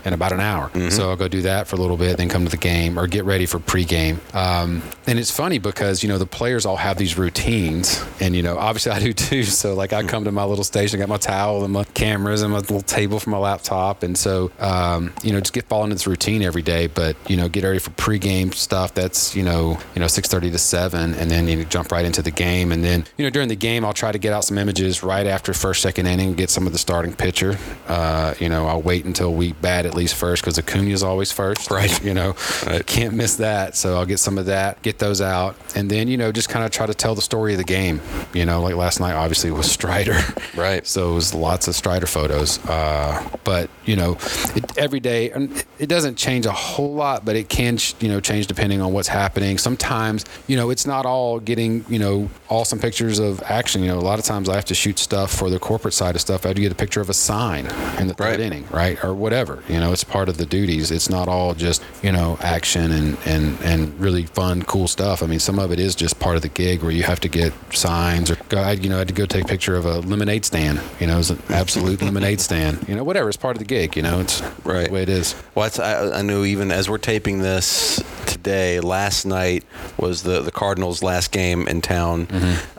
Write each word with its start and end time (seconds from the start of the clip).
in 0.05 0.13
about 0.13 0.33
an 0.33 0.39
hour. 0.39 0.71
So 0.91 1.11
I'll 1.11 1.17
go 1.17 1.27
do 1.27 1.43
that 1.43 1.67
for 1.67 1.75
a 1.75 1.81
little 1.81 1.97
bit, 1.97 2.19
then 2.19 2.29
come 2.29 2.45
to 2.45 2.51
the 2.51 2.57
game 2.57 2.99
or 2.99 3.09
get 3.09 3.25
ready 3.25 3.47
for 3.47 3.59
pregame. 3.59 4.19
Um, 4.33 4.83
and 5.09 5.19
it's 5.19 5.31
funny 5.31 5.59
because 5.59 6.05
you 6.05 6.09
know 6.09 6.19
the 6.19 6.27
players 6.27 6.65
all 6.65 6.77
have 6.77 6.99
these 6.99 7.19
routines, 7.19 8.01
and 8.21 8.37
you 8.37 8.45
know, 8.45 8.57
obviously 8.59 8.93
I 8.93 9.01
do 9.01 9.13
too. 9.13 9.43
So 9.63 9.75
like 9.75 9.93
I 9.93 10.03
come 10.05 10.25
to 10.25 10.33
my 10.33 10.45
little 10.45 10.65
station, 10.65 10.99
got 10.99 11.09
my 11.09 11.17
towel 11.19 11.65
and 11.65 11.73
my 11.73 11.85
cameras 11.85 12.43
and 12.43 12.53
my 12.53 12.59
little 12.59 12.81
table 12.81 13.19
for 13.21 13.31
my 13.31 13.39
laptop, 13.39 14.03
and 14.03 14.17
so 14.17 14.51
um, 14.61 15.13
you 15.23 15.33
know, 15.33 15.41
just 15.41 15.53
get 15.53 15.67
fall 15.67 15.83
into 15.85 15.95
this 15.95 16.07
routine 16.07 16.43
every 16.43 16.63
day. 16.63 16.87
But 16.87 17.17
you 17.29 17.37
know, 17.37 17.49
get 17.49 17.65
ready 17.65 17.79
for 17.81 17.91
pregame 17.91 18.52
stuff. 18.55 18.95
That's 18.95 19.35
you 19.37 19.43
know, 19.43 19.79
you 19.95 20.01
know, 20.01 20.07
six 20.07 20.29
thirty 20.29 20.51
to 20.51 20.59
seven, 20.59 21.15
and 21.15 21.31
then 21.31 21.49
you 21.49 21.65
jump 21.65 21.91
right 21.93 22.05
into 22.05 22.23
the 22.23 22.31
game. 22.31 22.73
And 22.73 22.85
then 22.85 23.05
you 23.17 23.25
know, 23.25 23.31
during 23.31 23.49
the 23.49 23.57
game, 23.57 23.85
I'll 23.85 23.93
try 23.93 24.13
to 24.13 24.19
get 24.19 24.33
out 24.33 24.45
some 24.45 24.59
images 24.59 25.03
right 25.03 25.27
after 25.27 25.53
first, 25.55 25.83
second 25.83 26.07
inning, 26.07 26.35
get 26.35 26.51
some 26.51 26.67
of 26.67 26.73
the 26.73 26.79
starting 26.79 27.13
pitcher. 27.15 27.59
Uh, 27.89 28.35
you 28.39 28.49
know, 28.49 28.67
I'll 28.67 28.83
wait 28.83 29.05
until 29.05 29.35
we 29.35 29.53
bat 29.53 29.87
at 29.87 29.95
least 29.95 30.15
first 30.15 30.43
because 30.43 30.59
Acuna's 30.59 31.03
always 31.03 31.33
first. 31.33 31.71
Right. 31.71 32.03
You 32.05 32.15
know, 32.15 32.35
Right. 32.67 32.85
can't 32.87 33.15
miss 33.15 33.37
that. 33.37 33.77
So 33.77 33.97
I'll 33.97 34.07
get 34.07 34.19
some 34.19 34.39
of 34.39 34.47
that, 34.47 34.83
get 34.83 34.99
those 34.99 35.21
out, 35.21 35.57
and 35.75 35.91
then 35.91 36.09
you 36.09 36.17
know, 36.17 36.33
just 36.33 36.49
kind 36.49 36.65
of 36.65 36.71
try 36.71 36.87
to 36.87 36.95
tell 36.95 37.15
the 37.15 37.23
story 37.23 37.53
of 37.53 37.59
the 37.59 37.65
game. 37.65 38.01
You 38.35 38.45
know, 38.47 38.61
like 38.61 38.75
last 38.75 39.01
night, 39.01 39.15
obviously 39.15 39.51
was 39.51 39.71
Strider. 39.71 40.19
Right. 40.57 40.87
So 40.87 41.13
it 41.13 41.15
was 41.15 41.35
lots 41.35 41.69
of 41.69 41.75
Strider 41.75 42.07
photos. 42.07 42.59
Uh, 42.67 43.27
but 43.45 43.71
you 43.85 43.97
know, 43.97 44.19
it, 44.55 44.77
every 44.79 45.01
day, 45.01 45.31
and 45.31 45.65
it 45.79 45.87
doesn't 45.87 46.17
change 46.17 46.47
a 46.47 46.53
whole 46.53 46.95
lot, 46.95 47.25
but 47.25 47.37
it 47.37 47.49
can 47.49 47.79
you 48.01 48.09
know 48.09 48.21
change 48.21 48.42
depending 48.47 48.81
on 48.81 48.93
what's 48.93 49.09
happening. 49.09 49.59
Sometimes 49.59 50.25
you 50.47 50.57
know 50.57 50.71
it's 50.71 50.87
not 50.87 51.07
all 51.07 51.41
getting 51.41 51.85
you 51.89 51.99
know 51.99 52.29
awesome 52.49 52.79
pictures 52.79 53.19
of 53.19 53.43
action. 53.45 53.83
You 53.83 53.89
know, 53.89 53.99
a 53.99 54.01
lot 54.01 54.19
of 54.19 54.25
times 54.25 54.49
I 54.49 54.55
have 54.55 54.65
to 54.67 54.75
shoot 54.75 54.99
stuff 54.99 55.33
for 55.33 55.51
the 55.51 55.59
corporate 55.59 55.95
side 55.95 56.15
of 56.15 56.21
stuff. 56.21 56.45
I 56.45 56.49
have 56.49 56.57
to 56.57 56.63
get 56.63 56.73
a 56.73 56.77
picture 56.77 57.01
of 57.01 57.09
a 57.11 57.15
sign 57.15 57.67
in 57.99 58.09
the 58.09 58.15
third 58.15 58.23
Right. 58.33 58.41
inning, 58.41 58.67
right, 58.71 59.03
or 59.05 59.15
whatever. 59.15 59.63
You 59.69 59.79
know, 59.81 59.93
it's 59.93 60.05
part 60.05 60.29
of 60.29 60.37
the 60.39 60.47
duties. 60.47 60.91
It's 60.91 61.09
not 61.11 61.29
all 61.29 61.55
just 61.55 61.83
you 62.03 62.13
know 62.13 62.39
action 62.41 62.91
and 62.93 63.17
and 63.27 63.59
and 63.63 63.99
really 64.01 64.27
fun, 64.27 64.63
cool 64.63 64.89
stuff. 64.89 65.23
I 65.23 65.27
mean, 65.27 65.41
some 65.41 65.59
of 65.59 65.73
it 65.73 65.79
is 65.81 65.95
just 65.95 66.19
part 66.19 66.37
of 66.37 66.43
the 66.43 66.49
gig 66.49 66.83
where 66.83 66.93
you 66.93 67.03
have 67.05 67.21
to 67.21 67.29
get 67.29 67.53
signs 67.73 68.31
or. 68.31 68.37
You 68.53 68.89
know, 68.89 68.97
I 68.97 68.99
had 68.99 69.09
to 69.09 69.15
go 69.15 69.27
take 69.27 69.45
a 69.45 69.49
picture 69.49 69.77
of 69.77 69.87
a 69.87 70.01
lemonade 70.01 70.45
stand. 70.45 70.81
You 71.01 71.07
know, 71.07 71.15
it 71.15 71.19
was 71.19 71.31
an 71.31 71.43
absolute 71.49 72.03
lemonade 72.09 72.41
stand. 72.41 72.87
You 72.89 72.95
know, 72.95 73.05
whatever. 73.05 73.29
It's 73.29 73.37
part 73.37 73.57
of 73.57 73.61
the 73.61 73.65
gig. 73.65 73.97
You 73.97 74.03
know, 74.03 74.21
it's 74.21 74.43
Right. 74.65 74.89
the 74.89 74.93
way 74.93 75.03
it 75.03 75.09
is. 75.09 75.35
Well, 75.55 75.71
I, 75.81 76.19
I 76.19 76.23
know 76.23 76.45
even 76.45 76.71
as 76.71 76.89
we're 76.91 76.99
taping 76.99 77.39
this 77.41 78.03
today, 78.27 78.81
last 78.81 79.25
night 79.25 79.65
was 79.97 80.23
the, 80.23 80.41
the 80.41 80.51
Cardinals' 80.53 81.03
last 81.03 81.33
game 81.33 81.69
in 81.69 81.81
town 81.81 82.27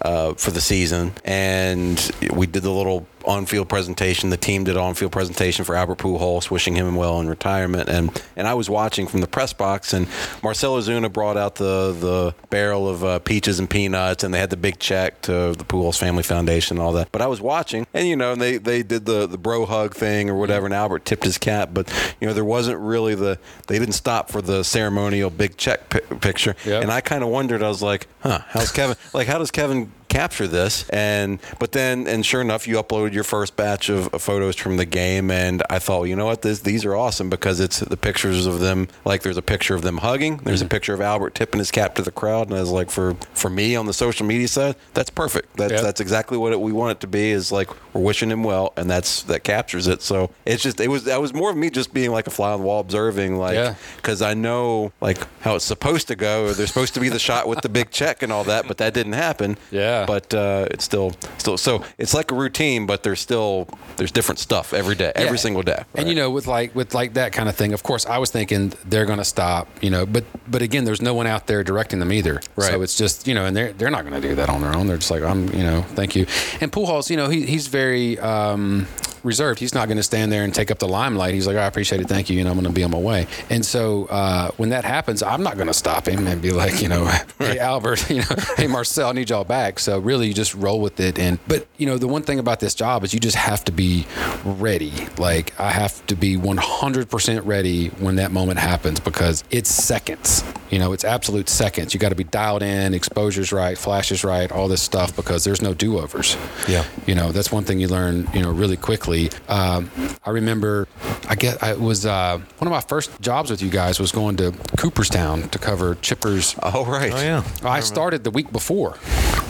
uh, 0.01 0.33
for 0.33 0.51
the 0.51 0.61
season. 0.61 1.13
And 1.23 2.11
we 2.33 2.47
did 2.47 2.63
the 2.63 2.71
little 2.71 3.05
on 3.25 3.45
field 3.45 3.69
presentation. 3.69 4.29
The 4.29 4.37
team 4.37 4.63
did 4.63 4.75
an 4.75 4.81
on 4.81 4.93
field 4.95 5.11
presentation 5.11 5.65
for 5.65 5.75
Albert 5.75 5.99
Pujols, 5.99 6.51
wishing 6.51 6.75
him 6.75 6.95
well 6.95 7.19
in 7.19 7.27
retirement. 7.27 7.89
And, 7.89 8.23
and 8.35 8.47
I 8.47 8.53
was 8.53 8.69
watching 8.69 9.07
from 9.07 9.21
the 9.21 9.27
press 9.27 9.53
box, 9.53 9.93
and 9.93 10.07
Marcell 10.41 10.77
Ozuna 10.77 11.11
brought 11.11 11.37
out 11.37 11.55
the, 11.55 11.91
the 11.93 12.35
barrel 12.49 12.87
of 12.87 13.03
uh, 13.03 13.19
peaches 13.19 13.59
and 13.59 13.69
peanuts, 13.69 14.23
and 14.23 14.33
they 14.33 14.39
had 14.39 14.49
the 14.49 14.57
big 14.57 14.79
check 14.79 15.21
to 15.23 15.53
the 15.53 15.63
Pujols 15.63 15.97
Family 15.97 16.23
Foundation 16.23 16.77
and 16.77 16.83
all 16.85 16.93
that. 16.93 17.11
But 17.11 17.21
I 17.21 17.27
was 17.27 17.41
watching, 17.41 17.87
and, 17.93 18.07
you 18.07 18.15
know, 18.15 18.33
and 18.33 18.41
they, 18.41 18.57
they 18.57 18.83
did 18.83 19.05
the, 19.05 19.27
the 19.27 19.37
bro 19.37 19.65
hug 19.65 19.95
thing 19.95 20.29
or 20.29 20.35
whatever, 20.35 20.65
and 20.65 20.73
Albert 20.73 21.05
tipped 21.05 21.23
his 21.23 21.37
cap. 21.37 21.69
But, 21.73 21.91
you 22.19 22.27
know, 22.27 22.33
there 22.33 22.45
wasn't 22.45 22.79
really 22.79 23.15
the, 23.15 23.39
they 23.67 23.79
didn't 23.79 23.95
stop 23.95 24.29
for 24.29 24.41
the 24.41 24.63
ceremonial 24.63 25.29
big 25.29 25.57
check 25.57 25.89
pi- 25.89 25.99
picture. 25.99 26.55
Yep. 26.65 26.83
And 26.83 26.91
I 26.91 27.01
kind 27.01 27.23
of 27.23 27.29
wondered, 27.29 27.63
I 27.63 27.69
was 27.69 27.81
like, 27.81 28.07
huh, 28.21 28.39
how's 28.47 28.71
Kevin, 28.71 28.97
like, 29.13 29.27
how 29.27 29.37
does 29.37 29.51
Kevin 29.51 29.91
capture 30.13 30.47
this 30.47 30.87
and 30.89 31.39
but 31.59 31.71
then 31.71 32.07
and 32.07 32.25
sure 32.25 32.41
enough 32.41 32.67
you 32.67 32.75
uploaded 32.75 33.13
your 33.13 33.23
first 33.23 33.55
batch 33.55 33.89
of, 33.89 34.09
photos 34.21 34.55
from 34.55 34.77
the 34.77 34.85
game 34.85 35.31
and 35.31 35.63
i 35.69 35.79
thought 35.79 36.03
you 36.03 36.15
know 36.15 36.25
what 36.25 36.41
this 36.41 36.59
these 36.61 36.85
are 36.85 36.95
awesome 36.95 37.29
because 37.29 37.59
it's 37.59 37.79
the 37.79 37.97
pictures 37.97 38.45
of 38.45 38.59
them 38.59 38.87
like 39.05 39.23
there's 39.23 39.37
a 39.37 39.41
picture 39.41 39.75
of 39.75 39.81
them 39.81 39.97
hugging 39.97 40.37
there's 40.37 40.61
a 40.61 40.65
mm-hmm. 40.65 40.69
picture 40.69 40.93
of 40.93 41.01
albert 41.01 41.33
tipping 41.33 41.59
his 41.59 41.71
cap 41.71 41.95
to 41.95 42.01
the 42.01 42.11
crowd 42.11 42.47
and 42.47 42.57
i 42.57 42.59
was 42.59 42.69
like 42.69 42.91
for 42.91 43.15
for 43.33 43.49
me 43.49 43.75
on 43.75 43.85
the 43.85 43.93
social 43.93 44.25
media 44.25 44.47
side 44.47 44.75
that's 44.93 45.09
perfect 45.09 45.55
that's 45.57 45.73
Yep. 45.73 45.81
that's 45.81 46.01
exactly 46.01 46.37
what 46.37 46.53
it, 46.53 46.59
we 46.61 46.71
want 46.71 46.91
it 46.91 46.99
to 47.01 47.07
be 47.07 47.31
is 47.31 47.51
like 47.51 47.69
we're 47.93 48.01
wishing 48.01 48.29
him 48.29 48.43
well 48.43 48.73
and 48.77 48.89
that's 48.89 49.23
that 49.23 49.43
captures 49.43 49.87
it 49.87 50.01
so 50.01 50.29
it's 50.45 50.61
just 50.61 50.79
it 50.79 50.89
was 50.89 51.05
that 51.05 51.19
was 51.21 51.33
more 51.33 51.49
of 51.49 51.57
me 51.57 51.69
just 51.69 51.93
being 51.93 52.11
like 52.11 52.27
a 52.27 52.29
fly 52.29 52.51
on 52.51 52.59
the 52.59 52.65
wall 52.65 52.79
observing 52.79 53.37
like 53.37 53.55
Yeah. 53.55 53.75
because 53.97 54.21
I 54.21 54.33
know 54.33 54.91
like 55.01 55.17
how 55.41 55.55
it's 55.55 55.65
supposed 55.65 56.07
to 56.07 56.15
go. 56.15 56.53
There's 56.53 56.69
supposed 56.69 56.93
to 56.93 56.99
be 56.99 57.09
the 57.09 57.19
shot 57.19 57.47
with 57.47 57.61
the 57.61 57.69
big 57.69 57.91
check 57.91 58.23
and 58.23 58.31
all 58.31 58.43
that, 58.45 58.67
but 58.67 58.77
that 58.77 58.93
didn't 58.93 59.13
happen. 59.13 59.57
Yeah. 59.71 60.02
But 60.05 60.33
uh, 60.33 60.67
it's 60.71 60.83
still 60.83 61.13
still 61.37 61.57
so 61.57 61.83
it's 61.97 62.13
like 62.13 62.31
a 62.31 62.35
routine, 62.35 62.85
but 62.85 63.03
there's 63.03 63.19
still 63.19 63.67
there's 63.97 64.11
different 64.11 64.39
stuff 64.39 64.73
every 64.73 64.95
day, 64.95 65.11
every 65.15 65.31
Yeah. 65.37 65.41
single 65.41 65.63
day. 65.63 65.83
And 65.95 66.07
you 66.09 66.15
know, 66.15 66.29
with 66.29 66.47
like 66.47 66.73
with 66.75 66.93
like 66.93 67.13
that 67.13 67.31
kind 67.33 67.47
of 67.49 67.55
thing, 67.55 67.73
of 67.73 67.83
course, 67.83 68.05
I 68.05 68.17
was 68.17 68.31
thinking 68.31 68.73
they're 68.85 69.05
going 69.05 69.19
to 69.19 69.25
stop. 69.25 69.67
You 69.81 69.89
know, 69.89 70.05
but 70.05 70.23
but 70.47 70.61
again, 70.61 70.85
there's 70.85 71.01
no 71.01 71.13
one 71.13 71.27
out 71.27 71.47
there 71.47 71.63
directing 71.63 71.99
them 71.99 72.11
either. 72.11 72.41
Right. 72.55 72.71
So 72.71 72.81
it's 72.81 72.97
just 72.97 73.27
you 73.27 73.33
know, 73.33 73.45
and 73.45 73.55
they're 73.55 73.73
they're 73.73 73.91
not 73.91 74.01
going 74.07 74.19
to 74.21 74.27
do 74.27 74.35
that 74.35 74.49
on 74.49 74.61
their 74.61 74.75
own. 74.75 74.87
They're 74.87 74.97
just 74.97 75.11
like 75.11 75.23
I'm, 75.23 75.47
you 75.53 75.63
know, 75.63 75.81
thank 75.95 76.15
you. 76.15 76.25
And 76.61 76.71
Pujols, 76.71 77.09
you 77.09 77.17
know, 77.17 77.29
he, 77.29 77.45
he's 77.45 77.67
very. 77.67 78.19
Um, 78.19 78.87
reserved. 79.23 79.59
He's 79.59 79.73
not 79.73 79.87
going 79.87 79.97
to 79.97 80.03
stand 80.03 80.31
there 80.31 80.43
and 80.43 80.53
take 80.53 80.71
up 80.71 80.79
the 80.79 80.87
limelight. 80.87 81.33
He's 81.33 81.47
like 81.47 81.57
i 81.57 81.65
appreciate 81.65 82.01
it. 82.01 82.07
Thank 82.07 82.29
you. 82.29 82.39
And 82.39 82.47
i'm 82.49 82.55
going 82.55 82.65
to 82.65 82.71
be 82.71 82.83
on 82.83 82.91
my 82.91 82.97
way. 82.97 83.27
And 83.49 83.65
so 83.65 84.05
uh, 84.05 84.51
when 84.57 84.69
that 84.69 84.83
happens 84.85 85.23
i'm 85.23 85.43
not 85.43 85.55
going 85.55 85.67
to 85.67 85.73
stop 85.73 86.07
him 86.07 86.27
and 86.27 86.41
be 86.41 86.51
like 86.51 86.81
you 86.81 86.87
know 86.89 87.05
hey 87.39 87.59
albert 87.59 88.09
you 88.09 88.17
know 88.17 88.35
hey 88.57 88.67
marcel 88.67 89.09
i 89.09 89.11
need 89.13 89.29
y'all 89.29 89.43
back. 89.43 89.79
So 89.79 89.99
really 89.99 90.27
you 90.27 90.33
just 90.33 90.53
roll 90.55 90.79
with 90.81 90.99
it. 90.99 91.17
And 91.19 91.39
but 91.47 91.67
you 91.77 91.85
know 91.85 91.97
the 91.97 92.07
one 92.07 92.23
thing 92.23 92.39
about 92.39 92.59
this 92.59 92.75
job 92.75 93.03
is 93.03 93.13
you 93.13 93.19
just 93.19 93.37
have 93.37 93.63
to 93.65 93.71
be 93.71 94.05
ready. 94.43 94.91
Like 95.17 95.57
i 95.59 95.71
have 95.71 96.05
to 96.07 96.15
be 96.15 96.35
100% 96.37 97.45
ready 97.45 97.87
when 97.87 98.15
that 98.15 98.31
moment 98.31 98.59
happens 98.59 98.99
because 98.99 99.43
it's 99.51 99.69
seconds. 99.69 100.43
You 100.69 100.79
know 100.79 100.91
it's 100.93 101.03
absolute 101.03 101.49
seconds. 101.49 101.93
You 101.93 101.99
got 101.99 102.09
to 102.09 102.15
be 102.15 102.23
dialed 102.23 102.63
in 102.63 102.93
exposures 102.93 103.51
right 103.51 103.77
flashes 103.77 104.23
right 104.23 104.51
all 104.51 104.67
this 104.67 104.81
stuff 104.81 105.15
because 105.15 105.43
there's 105.43 105.61
no 105.61 105.73
do-overs. 105.73 106.35
Yeah. 106.67 106.85
you 107.05 107.15
know 107.15 107.31
that's 107.31 107.51
one 107.51 107.63
thing 107.63 107.79
you 107.79 107.87
learn 107.87 108.27
you 108.33 108.41
know 108.41 108.51
really 108.51 108.77
quickly 108.77 109.12
um, 109.47 109.89
i 110.25 110.29
remember 110.29 110.87
i 111.29 111.35
guess 111.35 111.57
I 111.61 111.73
was 111.73 112.05
uh, 112.05 112.39
one 112.57 112.67
of 112.67 112.71
my 112.71 112.81
first 112.81 113.09
jobs 113.21 113.49
with 113.49 113.61
you 113.61 113.69
guys 113.69 113.99
was 113.99 114.11
going 114.11 114.35
to 114.37 114.51
cooperstown 114.77 115.49
to 115.49 115.59
cover 115.59 115.95
chippers 115.95 116.57
oh 116.61 116.85
right. 116.85 117.13
Oh 117.13 117.21
yeah. 117.21 117.43
I 117.63 117.79
started 117.79 118.23
the 118.23 118.31
week 118.31 118.51
before. 118.51 118.97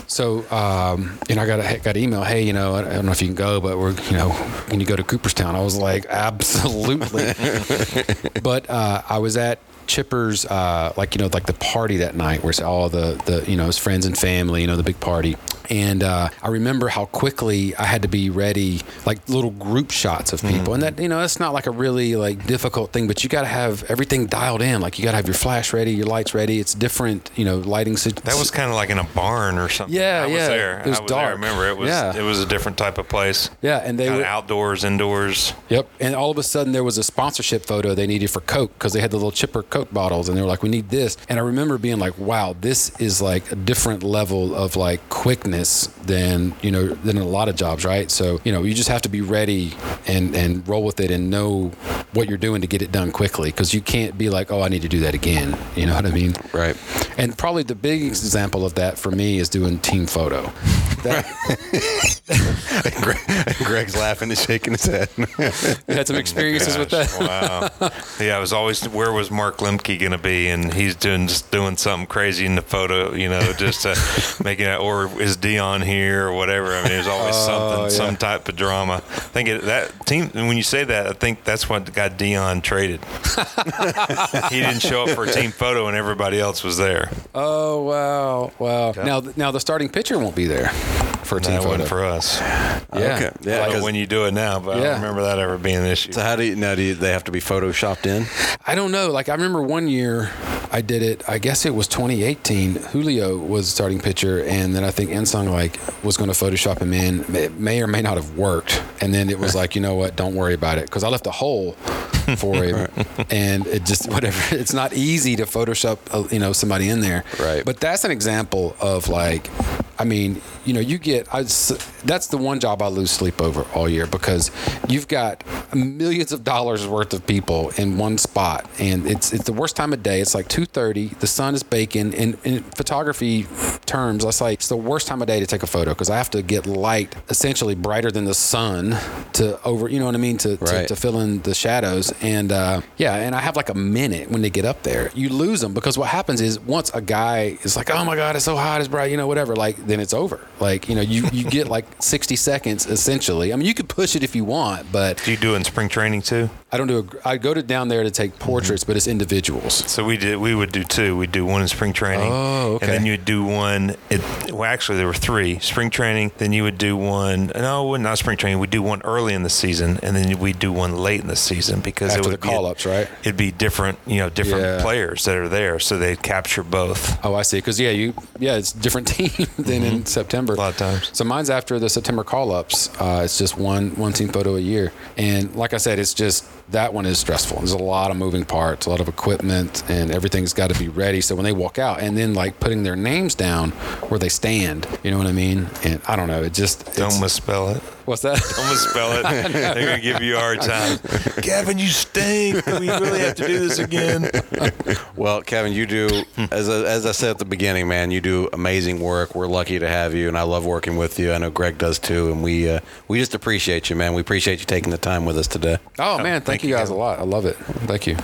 So, 0.08 0.45
um, 0.52 1.17
you 1.30 1.36
know, 1.36 1.43
I 1.43 1.45
got 1.47 1.60
a 1.60 1.80
got 1.80 1.95
an 1.95 2.04
email. 2.04 2.23
Hey, 2.23 2.43
you 2.43 2.54
know, 2.54 2.76
I 2.76 2.82
don't 2.84 3.06
know 3.06 3.12
if 3.12 3.21
you 3.21 3.28
can 3.28 3.36
go, 3.36 3.60
but 3.60 3.78
we're, 3.78 3.91
you 4.10 4.17
know, 4.17 4.30
can 4.67 4.80
you 4.80 4.86
go 4.86 4.95
to 4.95 5.04
Cooperstown? 5.04 5.56
I 5.56 5.62
was 5.62 5.78
like, 5.78 6.06
absolutely. 6.08 7.34
but 8.43 8.69
uh, 8.69 9.02
I 9.10 9.17
was 9.19 9.38
at 9.38 9.60
Chipper's, 9.87 10.45
uh, 10.45 10.93
like 10.97 11.15
you 11.15 11.21
know, 11.21 11.29
like 11.33 11.45
the 11.45 11.53
party 11.53 11.97
that 11.97 12.15
night, 12.15 12.43
where 12.43 12.49
it's 12.51 12.61
all 12.61 12.89
the 12.89 13.21
the 13.25 13.49
you 13.49 13.57
know 13.57 13.65
his 13.67 13.77
friends 13.77 14.05
and 14.05 14.17
family, 14.17 14.61
you 14.61 14.67
know, 14.67 14.75
the 14.77 14.83
big 14.83 14.99
party. 14.99 15.35
And 15.69 16.03
uh, 16.03 16.27
I 16.41 16.49
remember 16.49 16.89
how 16.89 17.05
quickly 17.05 17.73
I 17.77 17.85
had 17.85 18.01
to 18.01 18.09
be 18.09 18.29
ready, 18.29 18.81
like 19.05 19.27
little 19.29 19.49
group 19.51 19.91
shots 19.91 20.33
of 20.33 20.41
people. 20.41 20.73
And 20.73 20.83
that, 20.83 20.99
you 20.99 21.07
know, 21.07 21.19
that's 21.21 21.39
not 21.39 21.53
like 21.53 21.67
a 21.67 21.71
really 21.71 22.17
like 22.17 22.45
difficult 22.45 22.91
thing, 22.91 23.07
but 23.07 23.23
you 23.23 23.29
got 23.29 23.41
to 23.41 23.47
have 23.47 23.81
everything 23.85 24.25
dialed 24.25 24.61
in. 24.61 24.81
Like 24.81 24.99
you 24.99 25.05
got 25.05 25.11
to 25.11 25.17
have 25.17 25.25
your 25.25 25.33
flash 25.35 25.71
ready, 25.71 25.91
your 25.91 26.05
lights 26.05 26.33
ready. 26.33 26.59
It's 26.59 26.73
different, 26.73 27.31
you 27.37 27.45
know, 27.45 27.59
lighting. 27.59 27.95
sit- 27.95 28.17
That 28.17 28.35
was 28.37 28.51
kind 28.51 28.69
of 28.69 28.75
like 28.75 28.89
in 28.89 28.99
a 28.99 29.05
barn 29.15 29.57
or 29.57 29.69
something. 29.69 29.95
Yeah, 29.95 30.23
I 30.23 30.27
was 30.27 30.35
yeah. 30.35 30.47
there. 30.49 30.79
It 30.81 30.85
was 30.87 30.97
I 30.99 31.01
was 31.01 31.09
there. 31.11 31.19
I 31.19 31.29
remember 31.29 31.69
it 31.69 31.77
was 31.77 31.87
Yeah. 31.87 32.13
it 32.15 32.23
was 32.23 32.41
a 32.41 32.45
different 32.45 32.77
type 32.77 32.97
of 32.97 33.07
place. 33.07 33.49
yeah, 33.61 33.77
and 33.77 33.97
they 33.97 34.09
were 34.09 34.23
outdoors, 34.25 34.83
indoors. 34.83 35.53
Yep. 35.69 35.87
And 36.01 36.13
all 36.13 36.29
of 36.29 36.37
a 36.37 36.43
sudden, 36.43 36.73
there 36.73 36.83
was 36.83 36.97
a 36.97 37.03
sponsorship 37.03 37.65
photo 37.65 37.95
they 37.95 38.05
needed 38.05 38.29
for 38.29 38.41
Coke 38.41 38.73
because 38.73 38.91
they 38.91 38.99
had 38.99 39.11
the 39.11 39.17
little 39.17 39.31
chipper 39.31 39.63
Coke 39.73 39.91
bottles, 39.91 40.29
and 40.29 40.38
they 40.38 40.41
were 40.41 40.47
like, 40.47 40.62
"We 40.62 40.69
need 40.69 40.89
this." 40.89 41.17
And 41.27 41.39
I 41.39 41.41
remember 41.41 41.79
being 41.79 41.97
like, 41.97 42.17
"Wow, 42.19 42.55
this 42.62 42.91
is 42.99 43.23
like 43.23 43.51
a 43.51 43.55
different 43.55 44.03
level 44.03 44.53
of 44.53 44.75
like 44.75 45.09
quickness 45.09 45.88
than 46.05 46.53
you 46.62 46.69
know 46.69 46.89
than 46.89 47.17
a 47.17 47.25
lot 47.25 47.49
of 47.49 47.55
jobs, 47.55 47.83
right?" 47.83 48.12
So 48.12 48.39
you 48.43 48.51
know, 48.51 48.62
you 48.62 48.75
just 48.75 48.89
have 48.89 49.01
to 49.01 49.09
be 49.09 49.21
ready 49.21 49.73
and 50.05 50.36
and 50.36 50.67
roll 50.67 50.83
with 50.83 50.99
it 50.99 51.09
and 51.09 51.31
know 51.31 51.71
what 52.13 52.29
you're 52.29 52.38
doing 52.38 52.62
to 52.62 52.67
get 52.67 52.83
it 52.83 52.91
done 52.91 53.12
quickly 53.12 53.49
because 53.49 53.73
you 53.73 53.81
can't 53.81 54.15
be 54.15 54.29
like, 54.29 54.51
"Oh, 54.51 54.62
I 54.62 54.69
need 54.69 54.83
to 54.83 54.89
do 54.89 54.99
that 55.01 55.15
again." 55.15 55.57
You 55.75 55.88
know 55.88 55.95
what 55.95 56.05
I 56.05 56.12
mean? 56.12 56.36
Right. 56.53 56.77
And 57.17 57.36
probably 57.36 57.63
the 57.63 57.75
big 57.75 58.03
example 58.03 58.63
of 58.63 58.75
that 58.75 58.99
for 58.99 59.09
me 59.09 59.39
is 59.39 59.49
doing 59.49 59.79
team 59.79 60.05
photo. 60.05 60.53
That, 61.03 61.25
Greg, 63.01 63.55
Greg's 63.67 63.95
laughing 63.95 64.29
and 64.29 64.37
shaking 64.37 64.73
his 64.73 64.85
head. 64.85 65.09
you 65.17 65.25
had 65.95 66.07
some 66.07 66.15
experiences 66.15 66.77
with 66.77 66.89
that. 66.91 67.13
wow. 67.19 67.89
yeah, 68.25 68.37
I 68.37 68.39
was 68.39 68.53
always 68.53 68.87
where 68.89 69.11
was 69.11 69.29
Mark 69.29 69.57
Lemke 69.57 69.99
going 69.99 70.11
to 70.13 70.17
be, 70.17 70.47
and 70.47 70.73
he's 70.73 70.95
doing 70.95 71.27
just 71.27 71.51
doing 71.51 71.77
something 71.77 72.07
crazy 72.07 72.45
in 72.45 72.55
the 72.55 72.61
photo, 72.61 73.13
you 73.13 73.29
know, 73.29 73.53
just 73.53 73.85
uh, 73.85 73.95
making 74.43 74.65
it. 74.67 74.79
Or 74.79 75.05
is 75.21 75.37
Deion 75.37 75.83
here 75.83 76.27
or 76.29 76.33
whatever? 76.33 76.73
I 76.73 76.81
mean, 76.81 76.89
there's 76.89 77.07
always 77.07 77.35
something, 77.35 77.53
Oh, 77.79 77.83
yeah. 77.83 77.89
some 77.89 78.15
type 78.17 78.47
of 78.47 78.55
drama. 78.55 78.95
I 78.95 78.99
think 78.99 79.49
it, 79.49 79.63
that 79.63 80.05
team. 80.05 80.29
When 80.29 80.57
you 80.57 80.63
say 80.63 80.83
that, 80.83 81.07
I 81.07 81.13
think 81.13 81.43
that's 81.43 81.67
what 81.69 81.91
got 81.93 82.17
Deion 82.17 82.61
traded. 82.61 82.99
he 84.51 84.59
didn't 84.61 84.81
show 84.81 85.03
up 85.03 85.09
for 85.09 85.23
a 85.25 85.31
team 85.31 85.51
photo, 85.51 85.87
and 85.87 85.97
everybody 85.97 86.39
else 86.39 86.63
was 86.63 86.77
there. 86.77 87.11
Oh 87.35 87.81
wow, 87.83 88.51
wow! 88.59 88.91
Now, 88.91 89.21
now 89.35 89.51
the 89.51 89.59
starting 89.59 89.89
pitcher 89.89 90.17
won't 90.19 90.35
be 90.35 90.45
there 90.47 90.71
for 91.23 91.38
a 91.38 91.41
team 91.41 91.53
That 91.53 91.63
photo. 91.63 91.86
for 91.86 92.03
us. 92.06 92.39
yeah, 92.39 92.79
Okay. 92.93 93.32
Yeah, 93.41 93.62
I 93.62 93.65
because- 93.67 93.79
know 93.79 93.84
when 93.84 93.95
you 93.95 94.06
do 94.06 94.25
it 94.25 94.34
now, 94.34 94.60
but 94.60 94.77
I 94.77 94.84
don't 94.84 94.95
remember 95.01 95.23
that 95.23 95.39
ever 95.39 95.58
being 95.58 95.77
an 95.77 95.86
issue. 95.86 96.12
so 96.12 96.21
how 96.21 96.36
do 96.36 96.43
you 96.43 96.56
now? 96.56 96.75
Do 96.75 96.82
you, 96.82 96.95
they 96.95 97.12
have 97.12 97.23
to 97.25 97.32
be 97.32 97.39
photoshopped 97.39 98.06
in? 98.06 98.25
I 98.65 98.75
don't 98.75 98.91
know. 98.91 99.10
Like 99.12 99.29
I 99.29 99.34
remember 99.34 99.62
one 99.62 99.88
year, 99.88 100.32
I 100.71 100.82
did 100.82 101.01
it. 101.03 101.23
I 101.27 101.38
guess 101.38 101.65
it 101.65 101.73
was 101.75 101.88
2018. 101.88 102.75
Julio 102.75 103.38
was 103.38 103.67
starting 103.69 103.99
pitcher, 103.99 104.43
and 104.43 104.75
then 104.75 104.84
I 104.84 104.91
think 104.91 105.12
Ensung 105.12 105.49
like 105.51 105.79
was 106.03 106.17
going 106.17 106.32
to 106.32 106.36
Photoshop 106.36 106.79
him 106.79 106.93
in. 106.93 107.23
It 107.36 107.58
may 107.60 107.82
or 107.82 107.88
may 107.88 108.01
not 108.01 108.15
have 108.17 108.38
worked, 108.38 108.82
and 109.01 109.13
then 109.13 109.29
it 109.29 109.39
was 109.39 109.56
like, 109.62 109.75
you 109.75 109.82
know 109.82 109.95
what? 109.95 110.15
Don't 110.15 110.36
worry 110.36 110.53
about 110.53 110.77
it 110.77 110.86
because 110.86 111.03
I 111.03 111.10
left 111.10 111.25
a 111.27 111.32
hole 111.32 111.73
for 112.38 112.56
him, 112.63 112.88
and 113.29 113.65
it 113.67 113.86
just 113.86 114.10
whatever. 114.10 114.34
It's 114.63 114.73
not 114.73 114.93
easy 114.93 115.36
to 115.38 115.43
Photoshop, 115.43 115.97
uh, 116.13 116.27
you 116.32 116.39
know, 116.39 116.53
somebody 116.53 116.89
in 116.89 117.01
there. 117.01 117.23
Right. 117.39 117.65
But 117.65 117.79
that's 117.79 118.03
an 118.06 118.12
example 118.12 118.75
of 118.79 119.08
like, 119.10 119.49
I 119.99 120.03
mean, 120.06 120.41
you 120.65 120.73
know, 120.73 120.79
you 120.79 120.97
get. 120.97 121.27
I, 121.34 121.43
that's 121.43 122.27
the 122.27 122.38
one 122.38 122.60
job 122.60 122.82
I 122.82 122.88
lose 122.88 123.12
sleep 123.12 123.41
over 123.41 123.65
all 123.73 123.88
year 123.88 124.08
because 124.08 124.51
you've 124.88 125.08
got 125.08 125.43
millions 125.73 126.32
of 126.32 126.43
dollars 126.43 126.88
worth 126.88 127.13
of 127.13 127.25
people 127.25 127.71
in 127.77 127.97
one 127.97 128.17
spot, 128.17 128.69
and 128.79 129.06
it's 129.08 129.34
it's 129.34 129.45
the 129.45 129.53
worst 129.53 129.75
time 129.75 129.93
of 129.93 130.03
day. 130.03 130.21
It's 130.21 130.36
like 130.36 130.47
two 130.47 130.65
thirty. 130.65 131.08
The 131.08 131.27
sun 131.27 131.56
is 131.56 131.63
baking. 131.63 132.13
In, 132.13 132.38
in 132.43 132.63
photography 132.63 133.47
terms, 133.86 134.23
that's 134.23 134.41
like 134.41 134.60
it's 134.60 134.69
the 134.69 134.77
worst 134.77 135.08
time 135.08 135.21
of 135.21 135.27
day 135.27 135.39
to 135.39 135.45
take 135.45 135.63
a 135.63 135.67
photo 135.67 135.91
because 135.91 136.10
I 136.10 136.17
have 136.17 136.29
to 136.32 136.41
get 136.41 136.65
light 136.65 137.15
essentially 137.29 137.75
brighter 137.75 138.12
than 138.12 138.25
the 138.25 138.34
sun 138.34 138.97
to 139.34 139.62
over. 139.63 139.88
You 139.88 139.99
know 139.99 140.06
what 140.06 140.15
I 140.15 140.19
mean? 140.19 140.38
To 140.39 140.58
to, 140.58 140.88
to 140.88 140.95
fill 140.95 141.19
in 141.19 141.41
the 141.41 141.53
shadows. 141.53 142.13
And 142.21 142.51
uh, 142.51 142.82
yeah, 142.97 143.15
and 143.15 143.36
I 143.36 143.41
have 143.41 143.56
like 143.56 143.69
a 143.69 143.75
minute 143.75 144.29
when 144.29 144.41
they 144.41 144.49
get 144.49 144.65
up 144.65 144.84
there. 144.84 145.12
You 145.13 145.29
lose 145.29 145.62
them 145.62 145.73
because 145.73 145.97
what 145.97 146.10
happens 146.10 146.41
is 146.41 146.60
once 146.60 146.89
a 146.93 147.01
guy 147.01 147.58
is 147.63 147.75
like, 147.75 147.89
oh 147.89 148.03
my 148.06 148.15
God, 148.15 148.36
it's 148.36 148.45
so 148.45 148.56
hot, 148.56 148.82
it's 148.82 148.88
bright, 148.88 149.12
you 149.12 149.17
know, 149.17 149.27
whatever, 149.27 149.56
like 149.56 149.82
then 149.85 149.99
it's 149.99 150.13
over. 150.13 150.39
Like, 150.59 150.87
you 150.89 150.95
know, 150.95 151.01
you, 151.01 151.27
you 151.31 151.43
get 151.43 151.67
like 151.67 151.85
60 152.01 152.35
seconds 152.35 152.85
essentially. 152.85 153.53
I 153.53 153.55
mean, 153.55 153.65
you 153.67 153.73
could 153.73 153.89
push 153.89 154.15
it 154.15 154.23
if 154.23 154.35
you 154.35 154.43
want, 154.45 154.91
but 154.91 155.21
Do 155.23 155.31
you 155.31 155.37
do 155.37 155.53
it 155.53 155.57
in 155.57 155.63
spring 155.63 155.89
training 155.89 156.21
too? 156.21 156.49
I 156.71 156.77
don't 156.77 156.87
do 156.87 156.99
a, 157.23 157.27
I 157.29 157.37
go 157.37 157.53
to 157.53 157.61
down 157.61 157.87
there 157.87 158.01
to 158.03 158.09
take 158.09 158.39
portraits, 158.39 158.83
mm-hmm. 158.83 158.89
but 158.91 158.97
it's 158.97 159.07
individuals. 159.07 159.73
So 159.91 160.03
we 160.03 160.17
did. 160.17 160.37
We 160.37 160.55
would 160.55 160.71
do 160.71 160.83
two. 160.83 161.15
We'd 161.15 161.31
do 161.31 161.45
one 161.45 161.61
in 161.61 161.67
spring 161.67 161.93
training. 161.93 162.29
Oh, 162.31 162.73
okay. 162.75 162.85
And 162.85 162.93
then 162.93 163.05
you'd 163.05 163.25
do 163.25 163.43
one. 163.43 163.95
It, 164.09 164.51
well, 164.51 164.63
actually, 164.63 164.97
there 164.97 165.05
were 165.05 165.13
three. 165.13 165.59
Spring 165.59 165.91
training. 165.91 166.31
Then 166.37 166.51
you 166.51 166.63
would 166.63 166.79
do 166.79 166.97
one. 166.97 167.51
No, 167.53 167.95
not 167.97 168.17
spring 168.17 168.37
training. 168.37 168.57
We'd 168.59 168.71
do 168.71 168.81
one 168.81 169.01
early 169.03 169.35
in 169.35 169.43
the 169.43 169.51
season, 169.51 169.99
and 170.01 170.15
then 170.15 170.39
we'd 170.39 170.57
do 170.57 170.71
one 170.71 170.97
late 170.97 171.21
in 171.21 171.27
the 171.27 171.35
season 171.35 171.81
because 171.81 172.09
After 172.11 172.21
it 172.21 172.23
the 172.23 172.29
would 172.31 172.41
be- 172.41 172.47
call-ups, 172.49 172.85
right? 172.87 173.07
It'd 173.21 173.37
be 173.37 173.51
different. 173.51 173.99
You 174.07 174.17
know, 174.17 174.29
different 174.29 174.63
Yeah. 174.63 174.81
players 174.81 175.25
that 175.25 175.37
are 175.37 175.49
there, 175.49 175.77
so 175.77 175.99
they'd 175.99 176.23
capture 176.23 176.63
both. 176.63 177.23
Oh, 177.23 177.35
I 177.35 177.43
see. 177.43 177.57
Because 177.57 177.79
yeah, 177.79 177.91
you 177.91 178.15
yeah, 178.39 178.55
it's 178.55 178.71
different 178.71 179.07
team 179.15 179.29
than 179.79 179.93
in 179.93 180.05
September. 180.05 180.53
A 180.53 180.57
lot 180.57 180.71
of 180.71 180.77
times. 180.77 181.09
So 181.13 181.23
mine's 181.23 181.49
after 181.49 181.79
the 181.79 181.89
September 181.89 182.23
call-ups. 182.23 182.89
Uh, 182.99 183.21
it's 183.23 183.38
just 183.38 183.57
one 183.57 183.95
one 183.95 184.13
team 184.13 184.29
photo 184.29 184.55
a 184.55 184.59
year, 184.59 184.91
and 185.17 185.55
like 185.55 185.73
I 185.73 185.77
said, 185.77 185.99
it's 185.99 186.13
just 186.13 186.45
that 186.71 186.93
one 186.93 187.05
is 187.05 187.19
stressful. 187.19 187.57
There's 187.57 187.71
a 187.73 187.77
lot 187.77 188.09
of 188.09 188.17
moving 188.17 188.45
parts, 188.45 188.86
a 188.86 188.89
lot 188.89 188.99
of 188.99 189.07
equipment, 189.07 189.83
and 189.89 190.12
everything's 190.12 190.53
got 190.53 190.69
to 190.71 190.79
be 190.79 190.88
ready. 190.88 191.21
So 191.21 191.36
when 191.36 191.43
they 191.43 191.51
walk 191.51 191.77
out, 191.77 191.99
and 191.99 192.17
then 192.17 192.33
like 192.33 192.59
putting 192.59 192.83
their 192.83 192.95
names 192.95 193.36
down 193.36 193.71
where 194.09 194.19
they 194.19 194.29
stand, 194.29 194.88
you 195.03 195.12
know 195.12 195.17
what 195.17 195.27
I 195.27 195.31
mean? 195.33 195.67
And 195.83 196.01
I 196.07 196.15
don't 196.15 196.27
know. 196.27 196.43
It 196.43 196.53
just 196.53 196.95
Don't 196.95 197.19
misspell 197.19 197.69
it. 197.69 197.81
What's 198.05 198.21
that? 198.23 198.39
Don't 198.55 198.69
misspell 198.69 199.11
it. 199.13 199.23
They're 199.53 199.85
gonna 199.85 200.01
give 200.01 200.21
you 200.21 200.35
a 200.35 200.39
hard 200.39 200.61
time. 200.61 200.97
Kevin, 201.41 201.77
you 201.77 201.87
stink. 201.87 202.63
Do 202.65 202.79
we 202.79 202.89
really 202.89 203.19
have 203.19 203.35
to 203.35 203.47
do 203.47 203.59
this 203.59 203.79
again? 203.79 204.29
Well, 205.15 205.41
Kevin, 205.41 205.73
you 205.73 205.85
do 205.85 206.23
as 206.51 206.69
I, 206.69 206.83
as 206.83 207.05
I 207.05 207.11
said 207.11 207.31
at 207.31 207.37
the 207.39 207.45
beginning, 207.45 207.87
man. 207.87 208.11
You 208.11 208.21
do 208.21 208.49
amazing 208.53 208.99
work. 208.99 209.35
We're 209.35 209.47
lucky 209.47 209.79
to 209.79 209.87
have 209.87 210.13
you, 210.13 210.27
and 210.27 210.37
I 210.37 210.43
love 210.43 210.65
working 210.65 210.97
with 210.97 211.19
you. 211.19 211.31
I 211.31 211.37
know 211.37 211.49
Greg 211.49 211.77
does 211.77 211.99
too, 211.99 212.31
and 212.31 212.43
we 212.43 212.69
uh, 212.69 212.79
we 213.07 213.19
just 213.19 213.33
appreciate 213.33 213.89
you, 213.89 213.95
man. 213.95 214.13
We 214.13 214.21
appreciate 214.21 214.59
you 214.59 214.65
taking 214.65 214.91
the 214.91 214.97
time 214.97 215.25
with 215.25 215.37
us 215.37 215.47
today. 215.47 215.77
Oh 215.99 216.17
man, 216.17 216.41
thank, 216.41 216.45
thank 216.45 216.63
you 216.63 216.69
you, 216.69 216.75
guys 216.75 216.89
a 216.89 216.95
lot. 216.95 217.19
I 217.19 217.23
love 217.23 217.45
it. 217.45 217.55
Thank 217.55 218.07
you. 218.07 218.17